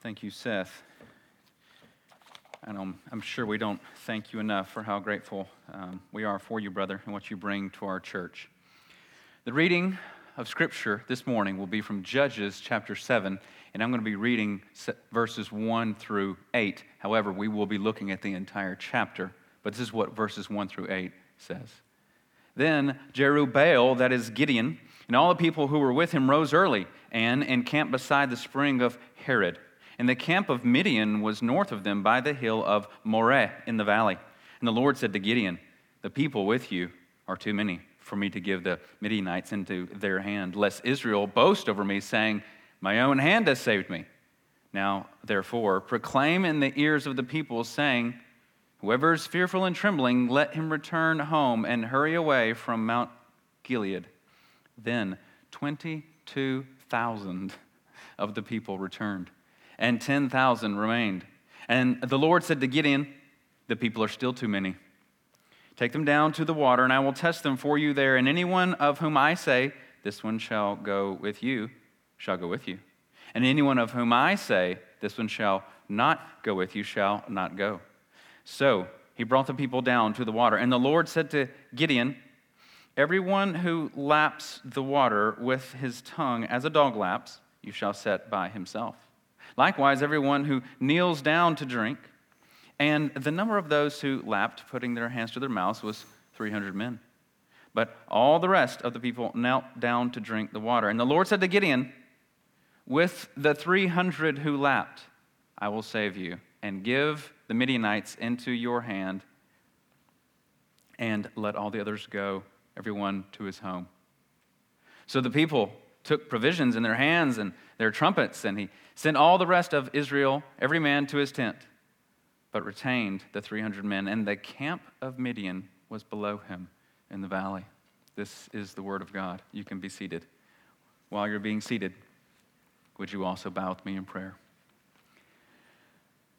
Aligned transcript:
Thank 0.00 0.22
you, 0.22 0.30
Seth. 0.30 0.84
And 2.62 2.78
I'm, 2.78 3.00
I'm 3.10 3.20
sure 3.20 3.44
we 3.44 3.58
don't 3.58 3.80
thank 4.06 4.32
you 4.32 4.38
enough 4.38 4.70
for 4.70 4.80
how 4.80 5.00
grateful 5.00 5.48
um, 5.72 6.00
we 6.12 6.22
are 6.22 6.38
for 6.38 6.60
you, 6.60 6.70
brother, 6.70 7.02
and 7.04 7.12
what 7.12 7.30
you 7.30 7.36
bring 7.36 7.70
to 7.70 7.86
our 7.86 7.98
church. 7.98 8.48
The 9.44 9.52
reading 9.52 9.98
of 10.36 10.46
Scripture 10.46 11.02
this 11.08 11.26
morning 11.26 11.58
will 11.58 11.66
be 11.66 11.80
from 11.80 12.04
Judges 12.04 12.60
chapter 12.60 12.94
7, 12.94 13.40
and 13.74 13.82
I'm 13.82 13.90
going 13.90 14.00
to 14.00 14.04
be 14.04 14.14
reading 14.14 14.62
verses 15.10 15.50
1 15.50 15.96
through 15.96 16.36
8. 16.54 16.84
However, 17.00 17.32
we 17.32 17.48
will 17.48 17.66
be 17.66 17.78
looking 17.78 18.12
at 18.12 18.22
the 18.22 18.34
entire 18.34 18.76
chapter, 18.76 19.32
but 19.64 19.72
this 19.72 19.80
is 19.80 19.92
what 19.92 20.14
verses 20.14 20.48
1 20.48 20.68
through 20.68 20.86
8 20.90 21.10
says. 21.38 21.68
Then 22.54 23.00
Jerubbaal, 23.12 23.98
that 23.98 24.12
is 24.12 24.30
Gideon, 24.30 24.78
and 25.08 25.16
all 25.16 25.30
the 25.30 25.34
people 25.34 25.66
who 25.66 25.80
were 25.80 25.92
with 25.92 26.12
him 26.12 26.30
rose 26.30 26.52
early 26.52 26.86
and 27.10 27.42
encamped 27.42 27.90
beside 27.90 28.30
the 28.30 28.36
spring 28.36 28.80
of 28.80 28.96
Harod. 29.26 29.58
And 29.98 30.08
the 30.08 30.14
camp 30.14 30.48
of 30.48 30.64
Midian 30.64 31.22
was 31.22 31.42
north 31.42 31.72
of 31.72 31.82
them 31.82 32.02
by 32.02 32.20
the 32.20 32.32
hill 32.32 32.64
of 32.64 32.86
Moreh 33.04 33.50
in 33.66 33.76
the 33.76 33.84
valley. 33.84 34.16
And 34.60 34.68
the 34.68 34.72
Lord 34.72 34.96
said 34.96 35.12
to 35.12 35.18
Gideon, 35.18 35.58
The 36.02 36.10
people 36.10 36.46
with 36.46 36.70
you 36.70 36.90
are 37.26 37.36
too 37.36 37.52
many 37.52 37.80
for 37.98 38.16
me 38.16 38.30
to 38.30 38.40
give 38.40 38.64
the 38.64 38.78
Midianites 39.00 39.52
into 39.52 39.86
their 39.86 40.20
hand, 40.20 40.56
lest 40.56 40.84
Israel 40.84 41.26
boast 41.26 41.68
over 41.68 41.84
me, 41.84 42.00
saying, 42.00 42.42
My 42.80 43.02
own 43.02 43.18
hand 43.18 43.48
has 43.48 43.60
saved 43.60 43.90
me. 43.90 44.06
Now, 44.72 45.06
therefore, 45.24 45.80
proclaim 45.80 46.44
in 46.44 46.60
the 46.60 46.72
ears 46.76 47.06
of 47.06 47.16
the 47.16 47.22
people, 47.22 47.64
saying, 47.64 48.14
Whoever 48.80 49.12
is 49.12 49.26
fearful 49.26 49.64
and 49.64 49.74
trembling, 49.74 50.28
let 50.28 50.54
him 50.54 50.70
return 50.70 51.18
home 51.18 51.64
and 51.64 51.84
hurry 51.84 52.14
away 52.14 52.52
from 52.52 52.86
Mount 52.86 53.10
Gilead. 53.64 54.06
Then 54.76 55.18
22,000 55.50 57.52
of 58.18 58.34
the 58.34 58.42
people 58.42 58.78
returned, 58.78 59.30
and 59.78 60.00
10,000 60.00 60.76
remained. 60.76 61.24
And 61.68 62.00
the 62.00 62.18
Lord 62.18 62.44
said 62.44 62.60
to 62.60 62.66
Gideon, 62.66 63.12
The 63.68 63.76
people 63.76 64.02
are 64.02 64.08
still 64.08 64.32
too 64.32 64.48
many. 64.48 64.76
Take 65.76 65.92
them 65.92 66.04
down 66.04 66.32
to 66.32 66.44
the 66.44 66.54
water, 66.54 66.82
and 66.82 66.92
I 66.92 66.98
will 66.98 67.12
test 67.12 67.42
them 67.42 67.56
for 67.56 67.78
you 67.78 67.94
there. 67.94 68.16
And 68.16 68.26
anyone 68.26 68.74
of 68.74 68.98
whom 68.98 69.16
I 69.16 69.34
say, 69.34 69.72
This 70.02 70.24
one 70.24 70.38
shall 70.38 70.76
go 70.76 71.12
with 71.12 71.42
you, 71.42 71.70
shall 72.16 72.36
go 72.36 72.48
with 72.48 72.66
you. 72.66 72.78
And 73.34 73.44
anyone 73.44 73.78
of 73.78 73.92
whom 73.92 74.12
I 74.12 74.34
say, 74.34 74.78
This 75.00 75.16
one 75.16 75.28
shall 75.28 75.62
not 75.88 76.42
go 76.42 76.54
with 76.54 76.74
you, 76.74 76.82
shall 76.82 77.22
not 77.28 77.56
go. 77.56 77.80
So 78.44 78.88
he 79.14 79.24
brought 79.24 79.46
the 79.46 79.54
people 79.54 79.82
down 79.82 80.14
to 80.14 80.24
the 80.24 80.32
water. 80.32 80.56
And 80.56 80.72
the 80.72 80.78
Lord 80.78 81.08
said 81.08 81.30
to 81.30 81.48
Gideon, 81.74 82.16
Everyone 82.96 83.54
who 83.54 83.92
laps 83.94 84.60
the 84.64 84.82
water 84.82 85.36
with 85.38 85.74
his 85.74 86.02
tongue 86.02 86.44
as 86.44 86.64
a 86.64 86.70
dog 86.70 86.96
laps, 86.96 87.38
you 87.62 87.70
shall 87.70 87.92
set 87.92 88.28
by 88.28 88.48
himself. 88.48 88.96
Likewise, 89.56 90.02
everyone 90.02 90.44
who 90.44 90.62
kneels 90.80 91.22
down 91.22 91.56
to 91.56 91.64
drink. 91.64 91.98
And 92.78 93.12
the 93.14 93.32
number 93.32 93.58
of 93.58 93.68
those 93.68 94.00
who 94.00 94.22
lapped, 94.24 94.68
putting 94.68 94.94
their 94.94 95.08
hands 95.08 95.32
to 95.32 95.40
their 95.40 95.48
mouths, 95.48 95.82
was 95.82 96.04
300 96.34 96.74
men. 96.74 97.00
But 97.74 97.96
all 98.08 98.38
the 98.38 98.48
rest 98.48 98.82
of 98.82 98.92
the 98.92 99.00
people 99.00 99.32
knelt 99.34 99.64
down 99.78 100.10
to 100.12 100.20
drink 100.20 100.52
the 100.52 100.60
water. 100.60 100.88
And 100.88 100.98
the 100.98 101.06
Lord 101.06 101.26
said 101.28 101.40
to 101.40 101.48
Gideon, 101.48 101.92
With 102.86 103.28
the 103.36 103.54
300 103.54 104.38
who 104.38 104.56
lapped, 104.56 105.02
I 105.58 105.68
will 105.68 105.82
save 105.82 106.16
you 106.16 106.38
and 106.62 106.84
give 106.84 107.32
the 107.48 107.54
Midianites 107.54 108.16
into 108.16 108.50
your 108.50 108.82
hand, 108.82 109.22
and 110.98 111.30
let 111.36 111.56
all 111.56 111.70
the 111.70 111.80
others 111.80 112.06
go, 112.06 112.42
everyone 112.76 113.24
to 113.32 113.44
his 113.44 113.58
home. 113.58 113.88
So 115.06 115.20
the 115.20 115.30
people 115.30 115.72
took 116.04 116.28
provisions 116.28 116.76
in 116.76 116.82
their 116.82 116.94
hands 116.94 117.38
and 117.38 117.52
their 117.78 117.90
trumpets, 117.90 118.44
and 118.44 118.58
he 118.58 118.68
sent 118.94 119.16
all 119.16 119.38
the 119.38 119.46
rest 119.46 119.72
of 119.72 119.90
Israel, 119.92 120.42
every 120.58 120.78
man 120.78 121.06
to 121.06 121.16
his 121.16 121.30
tent, 121.30 121.56
but 122.52 122.64
retained 122.64 123.24
the 123.32 123.40
300 123.40 123.84
men. 123.84 124.08
And 124.08 124.26
the 124.26 124.36
camp 124.36 124.82
of 125.00 125.18
Midian 125.18 125.68
was 125.88 126.02
below 126.02 126.38
him 126.38 126.68
in 127.10 127.20
the 127.20 127.28
valley. 127.28 127.64
This 128.16 128.48
is 128.52 128.74
the 128.74 128.82
word 128.82 129.02
of 129.02 129.12
God. 129.12 129.42
You 129.52 129.64
can 129.64 129.78
be 129.78 129.88
seated. 129.88 130.26
While 131.10 131.28
you're 131.28 131.38
being 131.38 131.60
seated, 131.60 131.92
would 132.98 133.12
you 133.12 133.24
also 133.24 133.48
bow 133.50 133.70
with 133.70 133.84
me 133.86 133.96
in 133.96 134.04
prayer? 134.04 134.34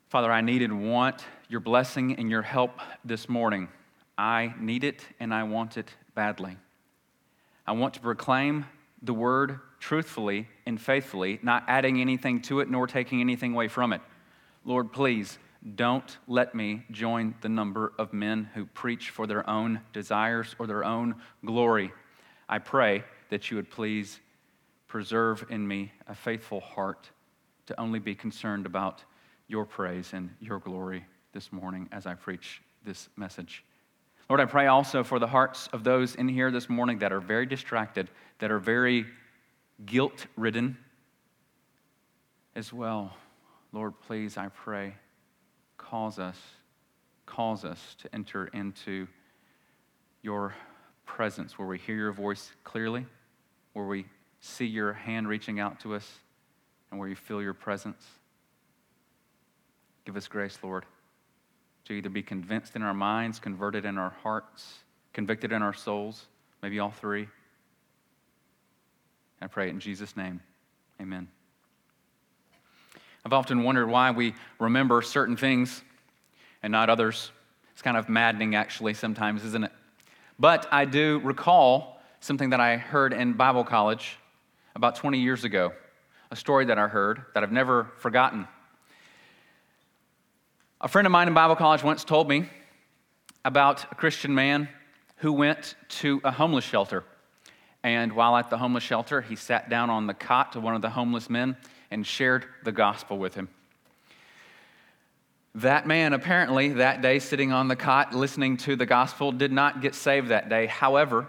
Father, 0.09 0.31
I 0.31 0.41
need 0.41 0.61
and 0.61 0.91
want 0.91 1.23
your 1.47 1.59
blessing 1.59 2.15
and 2.15 2.29
your 2.29 2.41
help 2.41 2.79
this 3.05 3.29
morning. 3.29 3.69
I 4.17 4.53
need 4.59 4.83
it 4.83 5.05
and 5.19 5.33
I 5.33 5.43
want 5.43 5.77
it 5.77 5.89
badly. 6.15 6.57
I 7.65 7.71
want 7.71 7.93
to 7.93 7.99
proclaim 7.99 8.65
the 9.01 9.13
word 9.13 9.59
truthfully 9.79 10.47
and 10.65 10.79
faithfully, 10.79 11.39
not 11.41 11.63
adding 11.67 12.01
anything 12.01 12.41
to 12.43 12.59
it 12.59 12.69
nor 12.69 12.87
taking 12.87 13.21
anything 13.21 13.53
away 13.53 13.67
from 13.67 13.93
it. 13.93 14.01
Lord, 14.65 14.91
please 14.91 15.37
don't 15.75 16.17
let 16.27 16.55
me 16.55 16.83
join 16.91 17.35
the 17.41 17.49
number 17.49 17.93
of 17.97 18.13
men 18.13 18.49
who 18.53 18.65
preach 18.65 19.09
for 19.09 19.27
their 19.27 19.49
own 19.49 19.81
desires 19.93 20.55
or 20.59 20.67
their 20.67 20.85
own 20.85 21.15
glory. 21.45 21.91
I 22.47 22.59
pray 22.59 23.03
that 23.29 23.49
you 23.51 23.57
would 23.57 23.69
please 23.69 24.19
preserve 24.87 25.45
in 25.49 25.67
me 25.67 25.91
a 26.07 26.15
faithful 26.15 26.61
heart 26.61 27.09
to 27.67 27.79
only 27.79 27.99
be 27.99 28.15
concerned 28.15 28.65
about 28.65 29.03
your 29.47 29.65
praise 29.65 30.13
and 30.13 30.29
your 30.39 30.59
glory 30.59 31.05
this 31.33 31.51
morning 31.51 31.87
as 31.91 32.05
I 32.05 32.15
preach 32.15 32.61
this 32.85 33.09
message. 33.15 33.63
Lord, 34.29 34.41
I 34.41 34.45
pray 34.45 34.67
also 34.67 35.03
for 35.03 35.17
the 35.17 35.25
hearts 35.25 35.67
of 35.73 35.83
those 35.83 36.13
in 36.13 36.27
here 36.27 36.51
this 36.51 36.69
morning 36.69 36.99
that 36.99 37.11
are 37.11 37.19
very 37.19 37.47
distracted, 37.47 38.11
that 38.37 38.51
are 38.51 38.59
very 38.59 39.07
guilt 39.83 40.27
ridden 40.37 40.77
as 42.55 42.71
well. 42.71 43.15
Lord, 43.71 43.99
please, 44.01 44.37
I 44.37 44.49
pray, 44.49 44.93
cause 45.77 46.19
us, 46.19 46.37
cause 47.25 47.65
us 47.65 47.95
to 48.01 48.13
enter 48.13 48.45
into 48.47 49.07
your 50.21 50.53
presence 51.07 51.57
where 51.57 51.67
we 51.67 51.79
hear 51.79 51.95
your 51.95 52.11
voice 52.11 52.51
clearly, 52.63 53.07
where 53.73 53.85
we 53.85 54.05
see 54.41 54.65
your 54.65 54.93
hand 54.93 55.27
reaching 55.27 55.59
out 55.59 55.79
to 55.79 55.95
us, 55.95 56.07
and 56.91 56.99
where 56.99 57.09
you 57.09 57.15
feel 57.15 57.41
your 57.41 57.55
presence. 57.55 58.05
Give 60.05 60.15
us 60.15 60.27
grace, 60.27 60.59
Lord, 60.61 60.85
to 61.89 61.95
either 61.95 62.09
be 62.09 62.21
convinced 62.21 62.75
in 62.75 62.83
our 62.83 62.93
minds, 62.93 63.39
converted 63.39 63.83
in 63.83 63.97
our 63.97 64.11
hearts, 64.21 64.77
convicted 65.11 65.51
in 65.51 65.63
our 65.63 65.73
souls, 65.73 66.27
maybe 66.61 66.77
all 66.77 66.91
three. 66.91 67.27
I 69.41 69.47
pray 69.47 69.67
it 69.67 69.71
in 69.71 69.79
Jesus' 69.79 70.15
name. 70.15 70.39
Amen. 71.01 71.27
I've 73.25 73.33
often 73.33 73.63
wondered 73.63 73.87
why 73.87 74.11
we 74.11 74.35
remember 74.59 75.01
certain 75.01 75.35
things 75.35 75.81
and 76.61 76.71
not 76.71 76.91
others. 76.91 77.31
It's 77.71 77.81
kind 77.81 77.97
of 77.97 78.07
maddening, 78.07 78.53
actually, 78.53 78.93
sometimes, 78.93 79.43
isn't 79.43 79.63
it? 79.63 79.71
But 80.37 80.67
I 80.71 80.85
do 80.85 81.19
recall 81.23 81.99
something 82.19 82.51
that 82.51 82.59
I 82.59 82.77
heard 82.77 83.13
in 83.13 83.33
Bible 83.33 83.63
college 83.63 84.19
about 84.75 84.95
20 84.95 85.19
years 85.19 85.43
ago, 85.43 85.73
a 86.29 86.35
story 86.35 86.65
that 86.65 86.77
I 86.77 86.87
heard 86.87 87.23
that 87.33 87.41
I've 87.41 87.51
never 87.51 87.85
forgotten. 87.97 88.47
A 90.81 90.87
friend 90.87 91.05
of 91.05 91.11
mine 91.11 91.27
in 91.27 91.33
Bible 91.33 91.57
college 91.57 91.83
once 91.83 92.05
told 92.05 92.29
me 92.29 92.49
about 93.43 93.91
a 93.91 93.95
Christian 93.95 94.33
man 94.33 94.69
who 95.17 95.33
went 95.33 95.75
to 95.89 96.21
a 96.23 96.31
homeless 96.31 96.63
shelter. 96.63 97.03
And 97.83 98.13
while 98.13 98.37
at 98.37 98.49
the 98.49 98.57
homeless 98.57 98.83
shelter, 98.85 99.19
he 99.19 99.35
sat 99.35 99.69
down 99.69 99.89
on 99.89 100.07
the 100.07 100.13
cot 100.13 100.53
to 100.53 100.61
one 100.61 100.75
of 100.75 100.81
the 100.81 100.91
homeless 100.91 101.29
men 101.29 101.57
and 101.91 102.07
shared 102.07 102.45
the 102.63 102.71
gospel 102.71 103.17
with 103.17 103.35
him. 103.35 103.49
That 105.53 105.85
man, 105.85 106.13
apparently, 106.13 106.69
that 106.69 107.01
day 107.01 107.19
sitting 107.19 107.51
on 107.51 107.67
the 107.67 107.75
cot 107.75 108.15
listening 108.15 108.55
to 108.57 108.77
the 108.77 108.85
gospel, 108.85 109.33
did 109.33 109.51
not 109.51 109.81
get 109.81 109.95
saved 109.95 110.29
that 110.29 110.47
day. 110.47 110.65
However, 110.65 111.27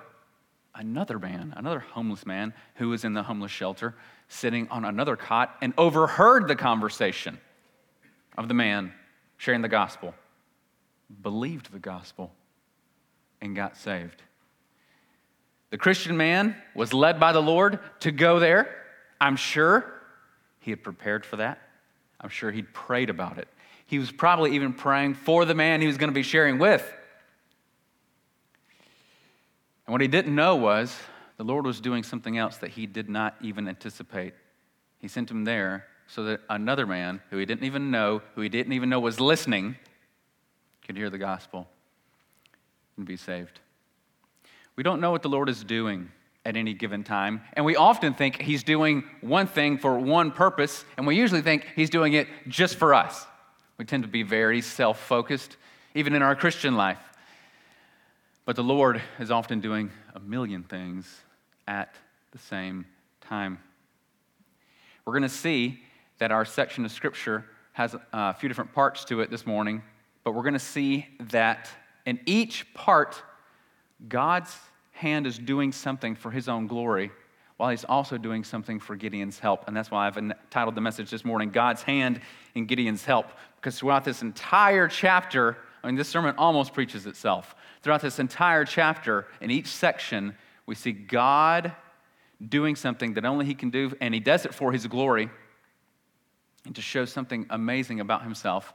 another 0.77 1.19
man, 1.19 1.55
another 1.57 1.81
homeless 1.81 2.25
man 2.25 2.55
who 2.77 2.91
was 2.91 3.05
in 3.05 3.15
the 3.15 3.25
homeless 3.25 3.51
shelter, 3.51 3.97
sitting 4.29 4.69
on 4.69 4.85
another 4.85 5.17
cot 5.17 5.57
and 5.61 5.75
overheard 5.77 6.47
the 6.47 6.55
conversation 6.55 7.41
of 8.39 8.47
the 8.47 8.55
man 8.55 8.93
sharing 9.41 9.63
the 9.63 9.69
gospel, 9.69 10.15
believed 11.23 11.73
the 11.73 11.79
gospel, 11.79 12.31
and 13.41 13.57
got 13.57 13.75
saved. 13.75 14.23
The 15.71 15.79
Christian 15.79 16.15
man 16.15 16.55
was 16.75 16.93
led 16.93 17.19
by 17.19 17.33
the 17.33 17.41
Lord 17.41 17.79
to 18.01 18.11
go 18.13 18.39
there. 18.39 18.69
I'm 19.19 19.37
sure 19.37 19.95
he 20.59 20.71
had 20.71 20.83
prepared 20.83 21.25
for 21.25 21.37
that. 21.37 21.59
I'm 22.21 22.29
sure 22.29 22.51
he'd 22.51 22.75
prayed 22.75 23.09
about 23.09 23.39
it. 23.39 23.49
He 23.87 23.99
was 23.99 24.13
probably 24.13 24.57
even 24.57 24.75
praying 24.75 25.15
for 25.15 25.47
the 25.47 25.55
man 25.55 25.81
he 25.81 25.87
was 25.87 25.97
going 25.97 26.11
to 26.11 26.15
be 26.15 26.23
sharing 26.23 26.59
with. 26.59 26.83
And 29.87 29.93
what 29.93 30.03
he 30.03 30.09
didn't 30.09 30.35
know 30.35 30.57
was 30.57 30.95
the 31.39 31.45
Lord 31.45 31.65
was 31.65 31.81
doing 31.81 32.03
something 32.03 32.37
else 32.37 32.59
that 32.59 32.73
he 32.73 32.85
did 32.85 33.09
not 33.09 33.37
even 33.41 33.69
anticipate. 33.69 34.35
He 34.99 35.09
sent 35.09 35.31
him 35.31 35.45
there 35.45 35.87
so 36.13 36.25
that 36.25 36.41
another 36.49 36.87
man 36.87 37.21
who 37.31 37.39
he 37.39 37.47
didn't 37.47 37.65
even 37.65 37.91
know, 37.91 38.21
who 38.35 38.41
he 38.41 38.49
didn't 38.49 38.73
even 38.73 38.89
know 38.89 38.99
was 38.99 39.21
listening, 39.21 39.77
could 40.85 40.97
hear 40.97 41.09
the 41.09 41.19
gospel 41.19 41.69
and 42.97 43.07
be 43.07 43.17
saved. 43.17 43.61
We 44.75 44.83
don't 44.83 45.01
know 45.01 45.13
what 45.13 45.23
the 45.23 45.29
Lord 45.29 45.49
is 45.49 45.63
doing 45.63 46.11
at 46.45 46.57
any 46.57 46.75
given 46.75 47.05
time. 47.05 47.43
And 47.53 47.65
we 47.65 47.77
often 47.77 48.15
think 48.15 48.41
he's 48.41 48.63
doing 48.63 49.05
one 49.21 49.47
thing 49.47 49.79
for 49.79 49.99
one 49.99 50.33
purpose, 50.33 50.85
and 50.97 51.07
we 51.07 51.17
usually 51.17 51.43
think 51.43 51.67
he's 51.77 51.91
doing 51.91 52.15
it 52.15 52.27
just 52.49 52.77
for 52.77 52.93
us. 52.95 53.27
We 53.79 53.85
tend 53.85 54.03
to 54.03 54.09
be 54.09 54.23
very 54.23 54.63
self 54.63 54.99
focused, 55.01 55.57
even 55.95 56.15
in 56.15 56.23
our 56.23 56.35
Christian 56.35 56.77
life. 56.77 56.99
But 58.45 58.57
the 58.57 58.65
Lord 58.65 59.01
is 59.21 59.31
often 59.31 59.61
doing 59.61 59.91
a 60.15 60.19
million 60.19 60.65
things 60.65 61.21
at 61.69 61.95
the 62.33 62.39
same 62.39 62.85
time. 63.21 63.59
We're 65.05 65.13
going 65.13 65.23
to 65.23 65.29
see 65.29 65.83
that 66.21 66.31
our 66.31 66.45
section 66.45 66.85
of 66.85 66.93
Scripture 66.93 67.47
has 67.73 67.95
uh, 67.95 67.99
a 68.13 68.35
few 68.35 68.49
different 68.49 68.73
parts 68.73 69.05
to 69.07 69.21
it 69.21 69.31
this 69.31 69.47
morning, 69.47 69.83
but 70.23 70.33
we're 70.33 70.43
going 70.43 70.53
to 70.53 70.59
see 70.59 71.09
that 71.31 71.69
in 72.05 72.21
each 72.27 72.73
part, 72.75 73.21
God's 74.07 74.55
hand 74.93 75.27
is 75.27 75.39
doing 75.39 75.73
something 75.73 76.15
for 76.15 76.31
his 76.31 76.47
own 76.47 76.67
glory 76.67 77.11
while 77.57 77.71
he's 77.71 77.85
also 77.85 78.19
doing 78.19 78.45
something 78.45 78.79
for 78.79 78.97
Gideon's 78.97 79.39
help. 79.39 79.67
And 79.67 79.75
that's 79.75 79.91
why 79.91 80.07
I've 80.07 80.19
entitled 80.19 80.75
the 80.75 80.81
message 80.83 81.11
this 81.11 81.25
morning, 81.25 81.51
God's 81.51 81.83
Hand 81.83 82.21
in 82.55 82.67
Gideon's 82.67 83.05
Help. 83.05 83.27
Because 83.57 83.79
throughout 83.79 84.05
this 84.05 84.21
entire 84.21 84.89
chapter, 84.89 85.57
I 85.83 85.87
mean, 85.87 85.97
this 85.97 86.09
sermon 86.09 86.35
almost 86.37 86.75
preaches 86.75 87.07
itself. 87.07 87.55
Throughout 87.83 88.03
this 88.03 88.19
entire 88.19 88.67
chapter, 88.67 89.27
in 89.41 89.51
each 89.51 89.69
section, 89.69 90.35
we 90.67 90.75
see 90.75 90.93
God 90.93 91.73
doing 92.47 92.77
something 92.77 93.15
that 93.15 93.25
only 93.25 93.47
he 93.47 93.55
can 93.55 93.71
do, 93.71 93.93
and 94.01 94.13
he 94.13 94.21
does 94.21 94.45
it 94.45 94.55
for 94.55 94.73
his 94.73 94.87
glory 94.87 95.31
and 96.65 96.75
to 96.75 96.83
show 96.83 97.05
something 97.05 97.47
amazing 97.51 98.01
about 98.01 98.23
himself. 98.23 98.73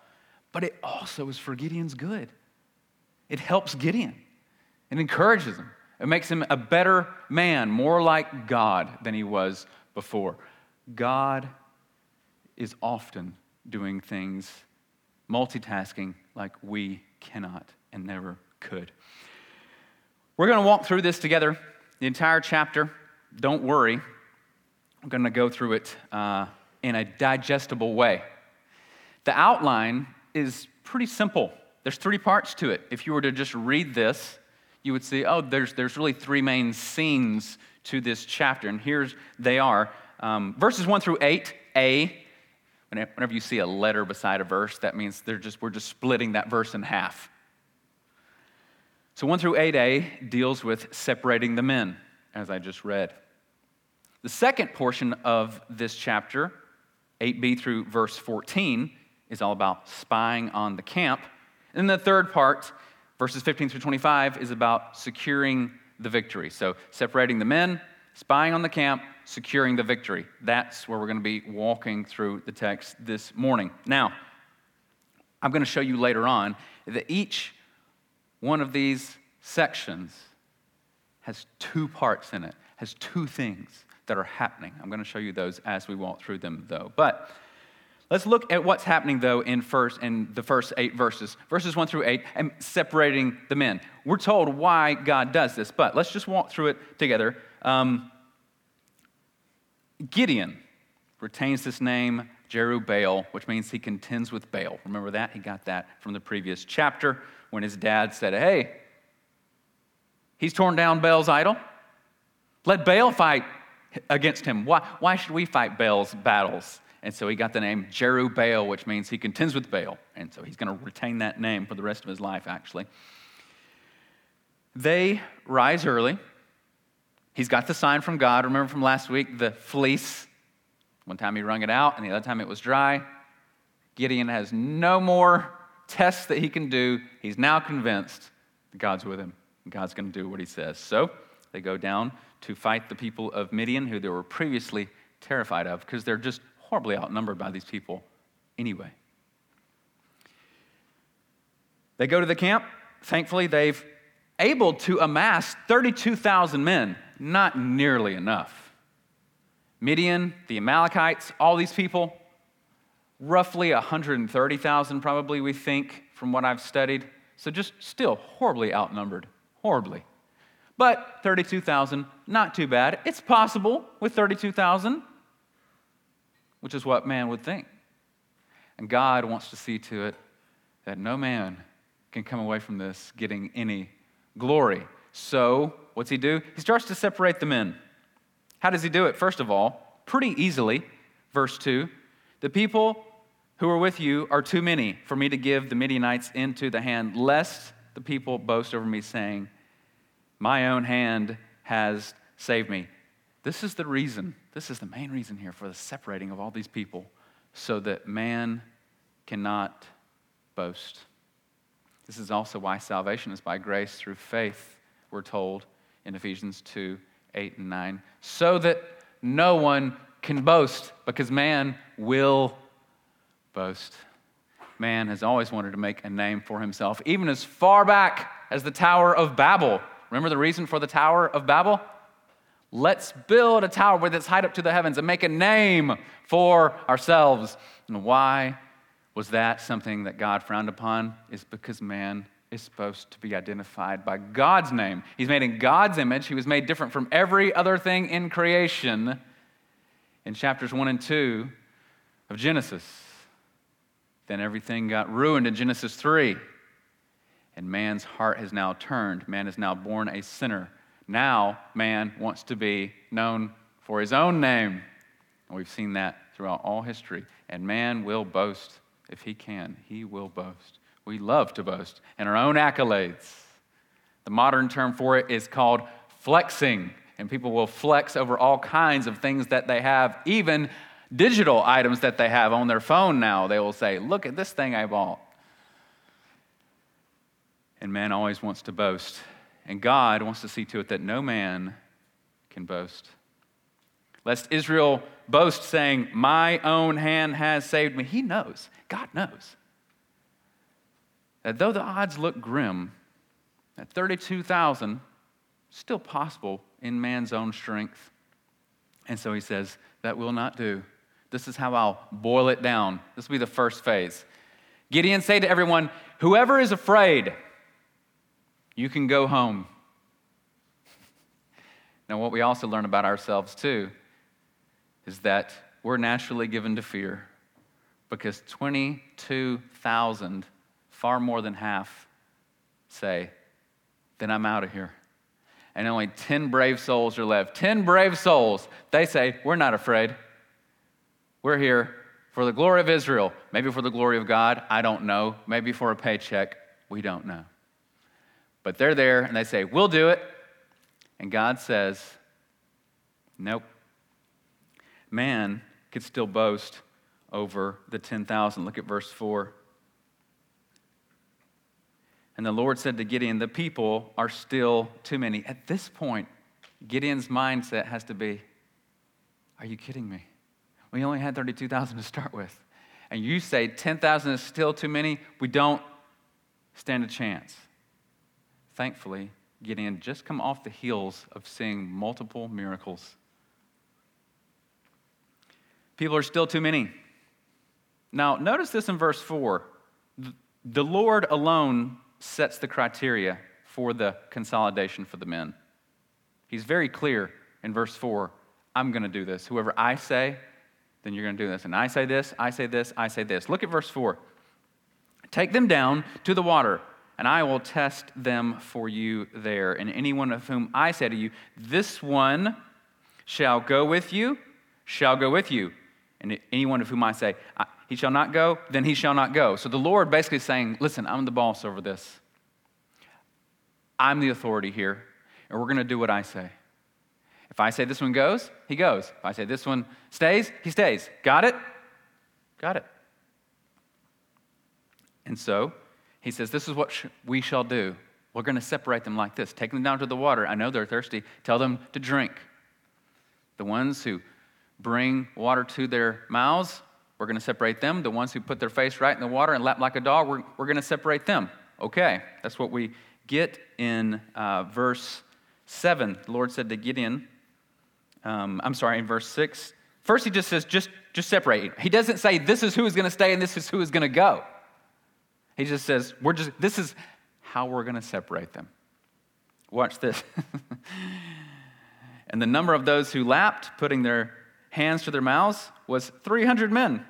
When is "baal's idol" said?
110.99-111.57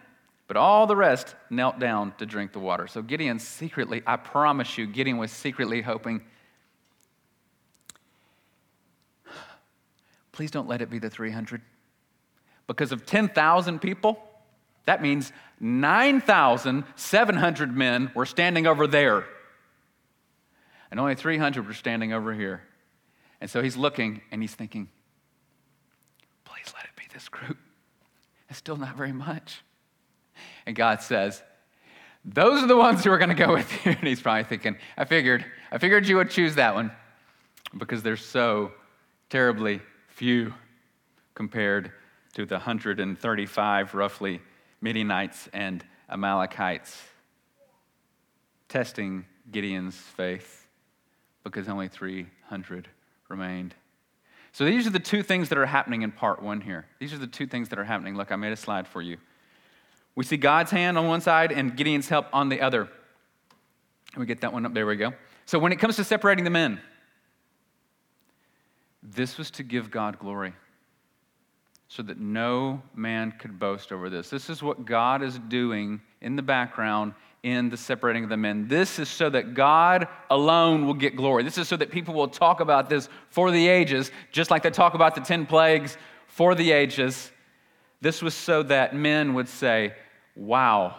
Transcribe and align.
But 0.47 0.57
all 0.57 0.85
the 0.85 0.95
rest 0.95 1.35
knelt 1.49 1.79
down 1.79 2.13
to 2.19 2.25
drink 2.25 2.53
the 2.53 2.59
water. 2.59 2.85
So 2.87 3.01
Gideon 3.01 3.39
secretly, 3.39 4.03
I 4.05 4.17
promise 4.17 4.77
you, 4.77 4.85
Gideon 4.85 5.17
was 5.17 5.31
secretly 5.31 5.81
hoping, 5.81 6.21
please 10.31 10.51
don't 10.51 10.67
let 10.67 10.81
it 10.81 10.89
be 10.91 10.99
the 10.99 11.09
300. 11.09 11.61
Because 12.67 12.91
of 12.91 13.05
10,000 13.05 13.79
people, 13.79 14.19
that 14.85 15.01
means 15.01 15.33
9,700 15.59 17.75
men 17.75 18.11
were 18.13 18.25
standing 18.25 18.67
over 18.67 18.87
there, 18.87 19.25
and 20.91 20.99
only 20.99 21.15
300 21.15 21.65
were 21.65 21.73
standing 21.73 22.13
over 22.13 22.33
here. 22.33 22.61
And 23.41 23.49
so 23.49 23.61
he's 23.61 23.75
looking 23.75 24.21
and 24.31 24.41
he's 24.41 24.55
thinking, 24.55 24.87
please 26.45 26.73
let 26.75 26.85
it 26.85 26.95
be 26.95 27.03
this 27.13 27.27
group. 27.29 27.57
It's 28.49 28.59
still 28.59 28.77
not 28.77 28.95
very 28.95 29.11
much. 29.11 29.61
And 30.65 30.75
God 30.75 31.01
says, 31.01 31.43
those 32.23 32.63
are 32.63 32.67
the 32.67 32.77
ones 32.77 33.03
who 33.03 33.11
are 33.11 33.17
going 33.17 33.29
to 33.29 33.35
go 33.35 33.53
with 33.53 33.85
you. 33.85 33.91
And 33.99 34.07
he's 34.07 34.21
probably 34.21 34.45
thinking, 34.45 34.77
I 34.97 35.05
figured, 35.05 35.45
I 35.71 35.77
figured 35.77 36.07
you 36.07 36.17
would 36.17 36.29
choose 36.29 36.55
that 36.55 36.73
one 36.73 36.91
because 37.77 38.01
they're 38.01 38.17
so 38.17 38.71
terribly 39.29 39.81
few 40.07 40.53
compared 41.33 41.91
to 42.33 42.45
the 42.45 42.55
135 42.55 43.93
roughly 43.93 44.41
Midianites 44.85 45.49
and 45.51 45.83
Amalekites, 46.11 47.01
testing 48.69 49.25
Gideon's 49.51 49.95
faith 49.95 50.67
because 51.43 51.67
only 51.67 51.87
300 51.87 52.87
remained. 53.27 53.73
So 54.51 54.63
these 54.63 54.85
are 54.85 54.91
the 54.91 54.99
two 54.99 55.23
things 55.23 55.49
that 55.49 55.57
are 55.57 55.65
happening 55.65 56.03
in 56.03 56.11
part 56.11 56.39
one 56.39 56.61
here. 56.61 56.85
These 56.99 57.13
are 57.13 57.17
the 57.17 57.25
two 57.25 57.47
things 57.47 57.69
that 57.69 57.79
are 57.79 57.83
happening. 57.83 58.15
Look, 58.15 58.31
I 58.31 58.35
made 58.35 58.53
a 58.53 58.55
slide 58.55 58.87
for 58.87 59.01
you. 59.01 59.17
We 60.13 60.23
see 60.23 60.37
God's 60.37 60.69
hand 60.69 60.99
on 60.99 61.07
one 61.07 61.19
side 61.19 61.51
and 61.51 61.75
Gideon's 61.75 62.07
help 62.07 62.27
on 62.31 62.49
the 62.49 62.61
other. 62.61 62.87
We 64.15 64.27
get 64.27 64.41
that 64.41 64.53
one 64.53 64.67
up. 64.67 64.75
There 64.75 64.85
we 64.85 64.97
go. 64.97 65.13
So 65.47 65.57
when 65.57 65.71
it 65.71 65.79
comes 65.79 65.95
to 65.95 66.03
separating 66.03 66.43
the 66.43 66.51
men, 66.51 66.79
this 69.01 69.39
was 69.39 69.49
to 69.51 69.63
give 69.63 69.89
God 69.89 70.19
glory 70.19 70.53
so 71.87 72.03
that 72.03 72.19
no 72.19 72.81
man 72.95 73.31
could 73.39 73.59
boast 73.59 73.91
over 73.91 74.09
this. 74.09 74.29
This 74.29 74.49
is 74.49 74.63
what 74.63 74.85
God 74.85 75.21
is 75.21 75.39
doing 75.39 76.01
in 76.21 76.35
the 76.35 76.41
background 76.41 77.13
in 77.43 77.69
the 77.69 77.77
separating 77.77 78.23
of 78.23 78.29
the 78.29 78.37
men. 78.37 78.67
This 78.67 78.97
is 78.97 79.07
so 79.07 79.29
that 79.29 79.53
God 79.53 80.07
alone 80.31 80.87
will 80.87 80.95
get 80.95 81.15
glory. 81.15 81.43
This 81.43 81.59
is 81.59 81.67
so 81.67 81.77
that 81.77 81.91
people 81.91 82.15
will 82.15 82.27
talk 82.27 82.59
about 82.59 82.89
this 82.89 83.07
for 83.29 83.51
the 83.51 83.67
ages, 83.67 84.11
just 84.31 84.49
like 84.49 84.63
they 84.63 84.71
talk 84.71 84.95
about 84.95 85.13
the 85.13 85.21
10 85.21 85.45
plagues 85.45 85.95
for 86.25 86.55
the 86.55 86.71
ages. 86.71 87.31
This 88.01 88.23
was 88.23 88.33
so 88.33 88.63
that 88.63 88.95
men 88.95 89.35
would 89.35 89.47
say, 89.47 89.93
Wow, 90.35 90.95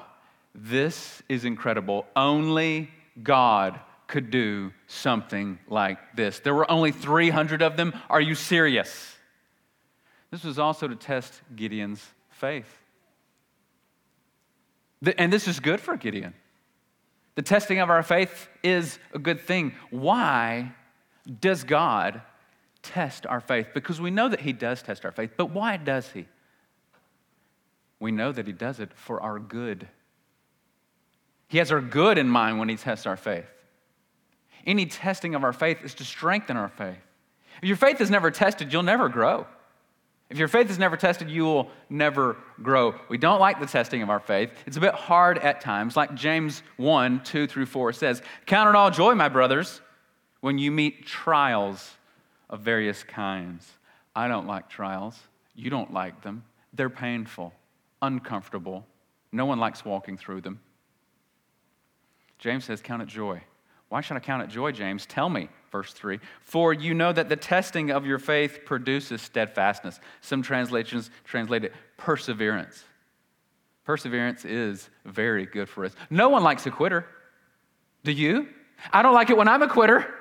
this 0.54 1.20
is 1.28 1.44
incredible. 1.44 2.06
Only 2.14 2.90
God 3.22 3.80
could 4.06 4.30
do 4.30 4.72
something 4.86 5.58
like 5.68 5.98
this. 6.14 6.38
There 6.38 6.54
were 6.54 6.70
only 6.70 6.92
300 6.92 7.60
of 7.60 7.76
them. 7.76 7.92
Are 8.08 8.20
you 8.20 8.36
serious? 8.36 9.15
This 10.30 10.44
was 10.44 10.58
also 10.58 10.88
to 10.88 10.96
test 10.96 11.40
Gideon's 11.54 12.04
faith. 12.30 12.78
And 15.18 15.32
this 15.32 15.46
is 15.46 15.60
good 15.60 15.80
for 15.80 15.96
Gideon. 15.96 16.34
The 17.36 17.42
testing 17.42 17.80
of 17.80 17.90
our 17.90 18.02
faith 18.02 18.48
is 18.62 18.98
a 19.12 19.18
good 19.18 19.40
thing. 19.40 19.74
Why 19.90 20.72
does 21.40 21.64
God 21.64 22.22
test 22.82 23.26
our 23.26 23.40
faith? 23.40 23.68
Because 23.74 24.00
we 24.00 24.10
know 24.10 24.28
that 24.28 24.40
He 24.40 24.52
does 24.52 24.82
test 24.82 25.04
our 25.04 25.12
faith, 25.12 25.32
but 25.36 25.50
why 25.50 25.76
does 25.76 26.10
He? 26.10 26.26
We 28.00 28.10
know 28.10 28.32
that 28.32 28.46
He 28.46 28.52
does 28.52 28.80
it 28.80 28.90
for 28.94 29.20
our 29.20 29.38
good. 29.38 29.86
He 31.48 31.58
has 31.58 31.70
our 31.70 31.80
good 31.80 32.18
in 32.18 32.28
mind 32.28 32.58
when 32.58 32.68
He 32.68 32.76
tests 32.76 33.06
our 33.06 33.16
faith. 33.16 33.46
Any 34.66 34.86
testing 34.86 35.34
of 35.34 35.44
our 35.44 35.52
faith 35.52 35.84
is 35.84 35.94
to 35.94 36.04
strengthen 36.04 36.56
our 36.56 36.68
faith. 36.68 36.98
If 37.62 37.68
your 37.68 37.76
faith 37.76 38.00
is 38.00 38.10
never 38.10 38.30
tested, 38.30 38.72
you'll 38.72 38.82
never 38.82 39.08
grow. 39.08 39.46
If 40.28 40.38
your 40.38 40.48
faith 40.48 40.70
is 40.70 40.78
never 40.78 40.96
tested, 40.96 41.30
you 41.30 41.44
will 41.44 41.70
never 41.88 42.36
grow. 42.60 42.94
We 43.08 43.16
don't 43.16 43.38
like 43.38 43.60
the 43.60 43.66
testing 43.66 44.02
of 44.02 44.10
our 44.10 44.18
faith. 44.18 44.50
It's 44.66 44.76
a 44.76 44.80
bit 44.80 44.94
hard 44.94 45.38
at 45.38 45.60
times, 45.60 45.96
like 45.96 46.14
James 46.14 46.62
1 46.78 47.22
2 47.22 47.46
through 47.46 47.66
4 47.66 47.92
says 47.92 48.22
Count 48.44 48.68
it 48.68 48.74
all 48.74 48.90
joy, 48.90 49.14
my 49.14 49.28
brothers, 49.28 49.80
when 50.40 50.58
you 50.58 50.72
meet 50.72 51.06
trials 51.06 51.92
of 52.50 52.60
various 52.60 53.04
kinds. 53.04 53.70
I 54.16 54.28
don't 54.28 54.46
like 54.46 54.68
trials. 54.68 55.18
You 55.54 55.70
don't 55.70 55.92
like 55.92 56.22
them. 56.22 56.44
They're 56.72 56.90
painful, 56.90 57.52
uncomfortable. 58.02 58.84
No 59.30 59.46
one 59.46 59.60
likes 59.60 59.84
walking 59.84 60.16
through 60.16 60.40
them. 60.40 60.60
James 62.38 62.64
says, 62.64 62.80
Count 62.80 63.02
it 63.02 63.08
joy. 63.08 63.42
Why 63.88 64.00
should 64.00 64.16
I 64.16 64.20
count 64.20 64.42
it 64.42 64.48
joy, 64.48 64.72
James? 64.72 65.06
Tell 65.06 65.28
me 65.28 65.48
verse 65.70 65.92
3. 65.92 66.18
For 66.40 66.72
you 66.72 66.94
know 66.94 67.12
that 67.12 67.28
the 67.28 67.36
testing 67.36 67.90
of 67.90 68.06
your 68.06 68.18
faith 68.18 68.60
produces 68.64 69.22
steadfastness. 69.22 70.00
Some 70.20 70.42
translations 70.42 71.10
translate 71.24 71.64
it 71.64 71.72
perseverance. 71.96 72.82
Perseverance 73.84 74.44
is 74.44 74.88
very 75.04 75.46
good 75.46 75.68
for 75.68 75.84
us. 75.84 75.92
No 76.10 76.28
one 76.28 76.42
likes 76.42 76.66
a 76.66 76.70
quitter. 76.70 77.06
Do 78.02 78.12
you? 78.12 78.48
I 78.92 79.02
don't 79.02 79.14
like 79.14 79.30
it 79.30 79.36
when 79.36 79.48
I'm 79.48 79.62
a 79.62 79.68
quitter. 79.68 80.12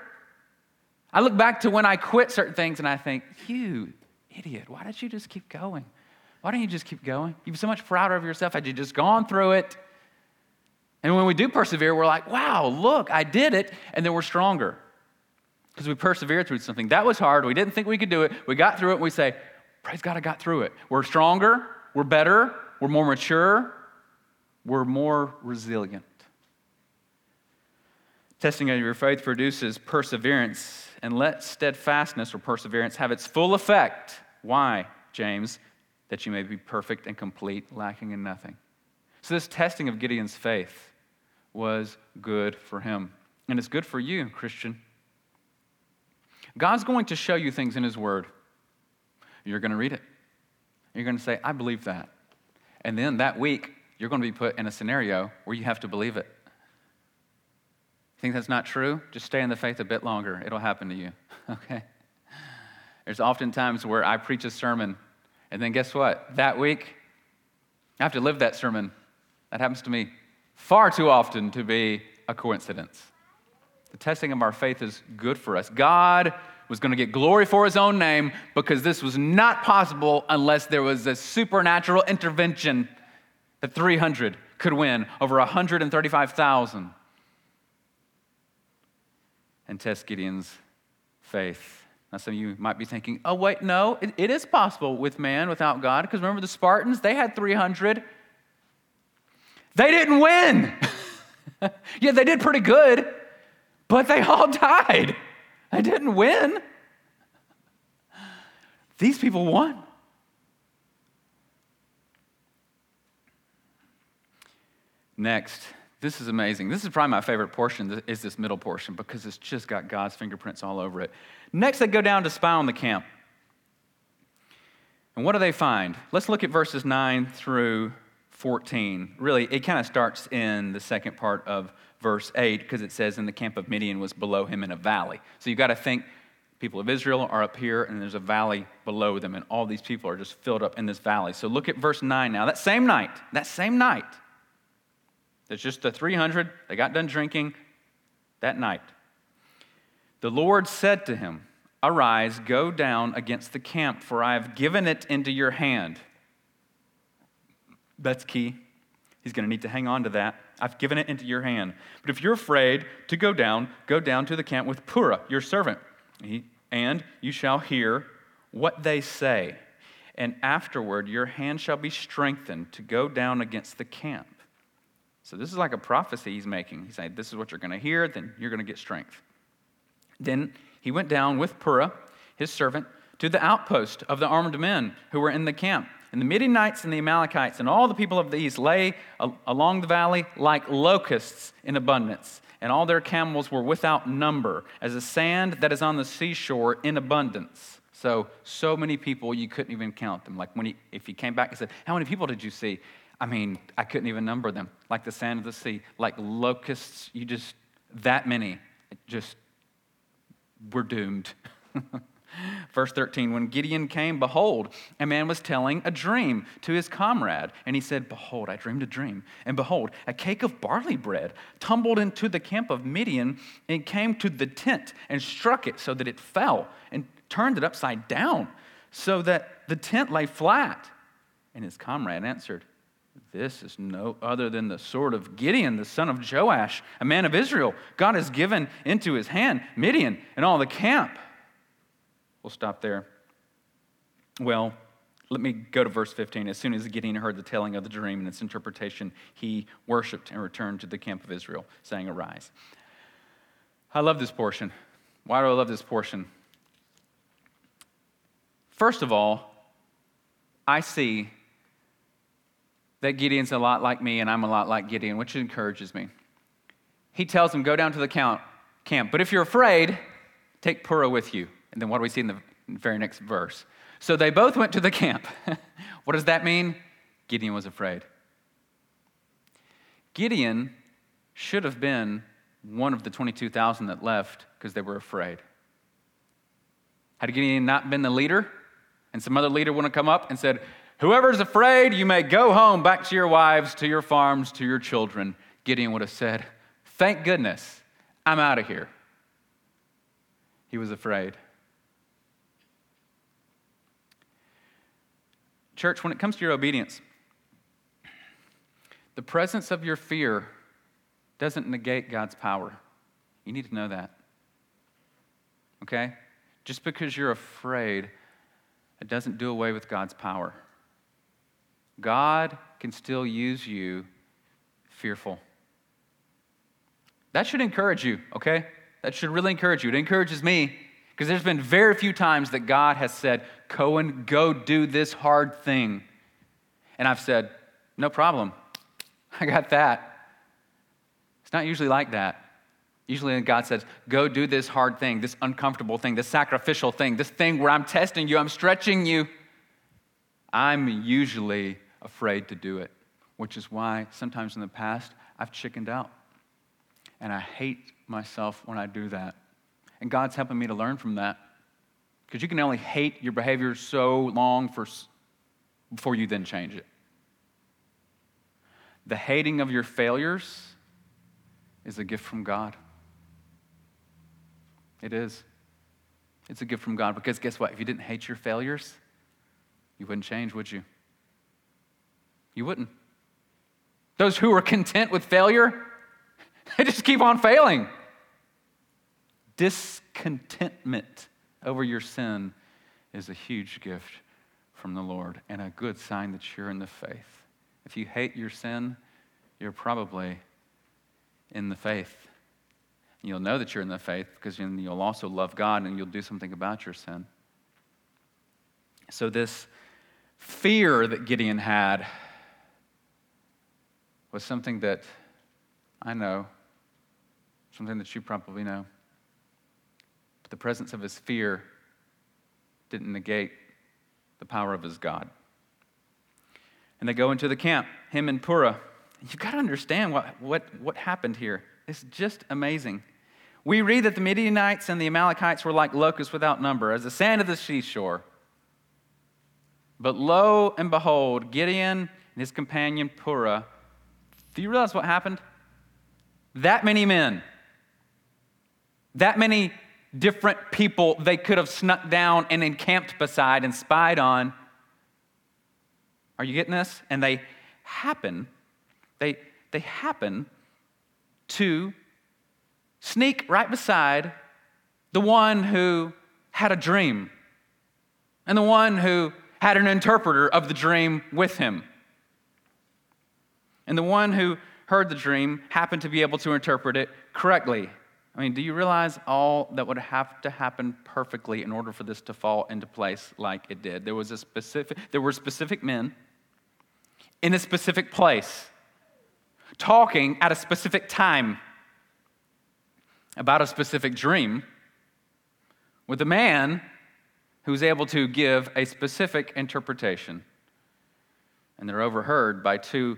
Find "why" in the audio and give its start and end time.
4.69-4.83, 6.41-6.51, 34.41-34.87, 255.25-255.41, 353.71-354.07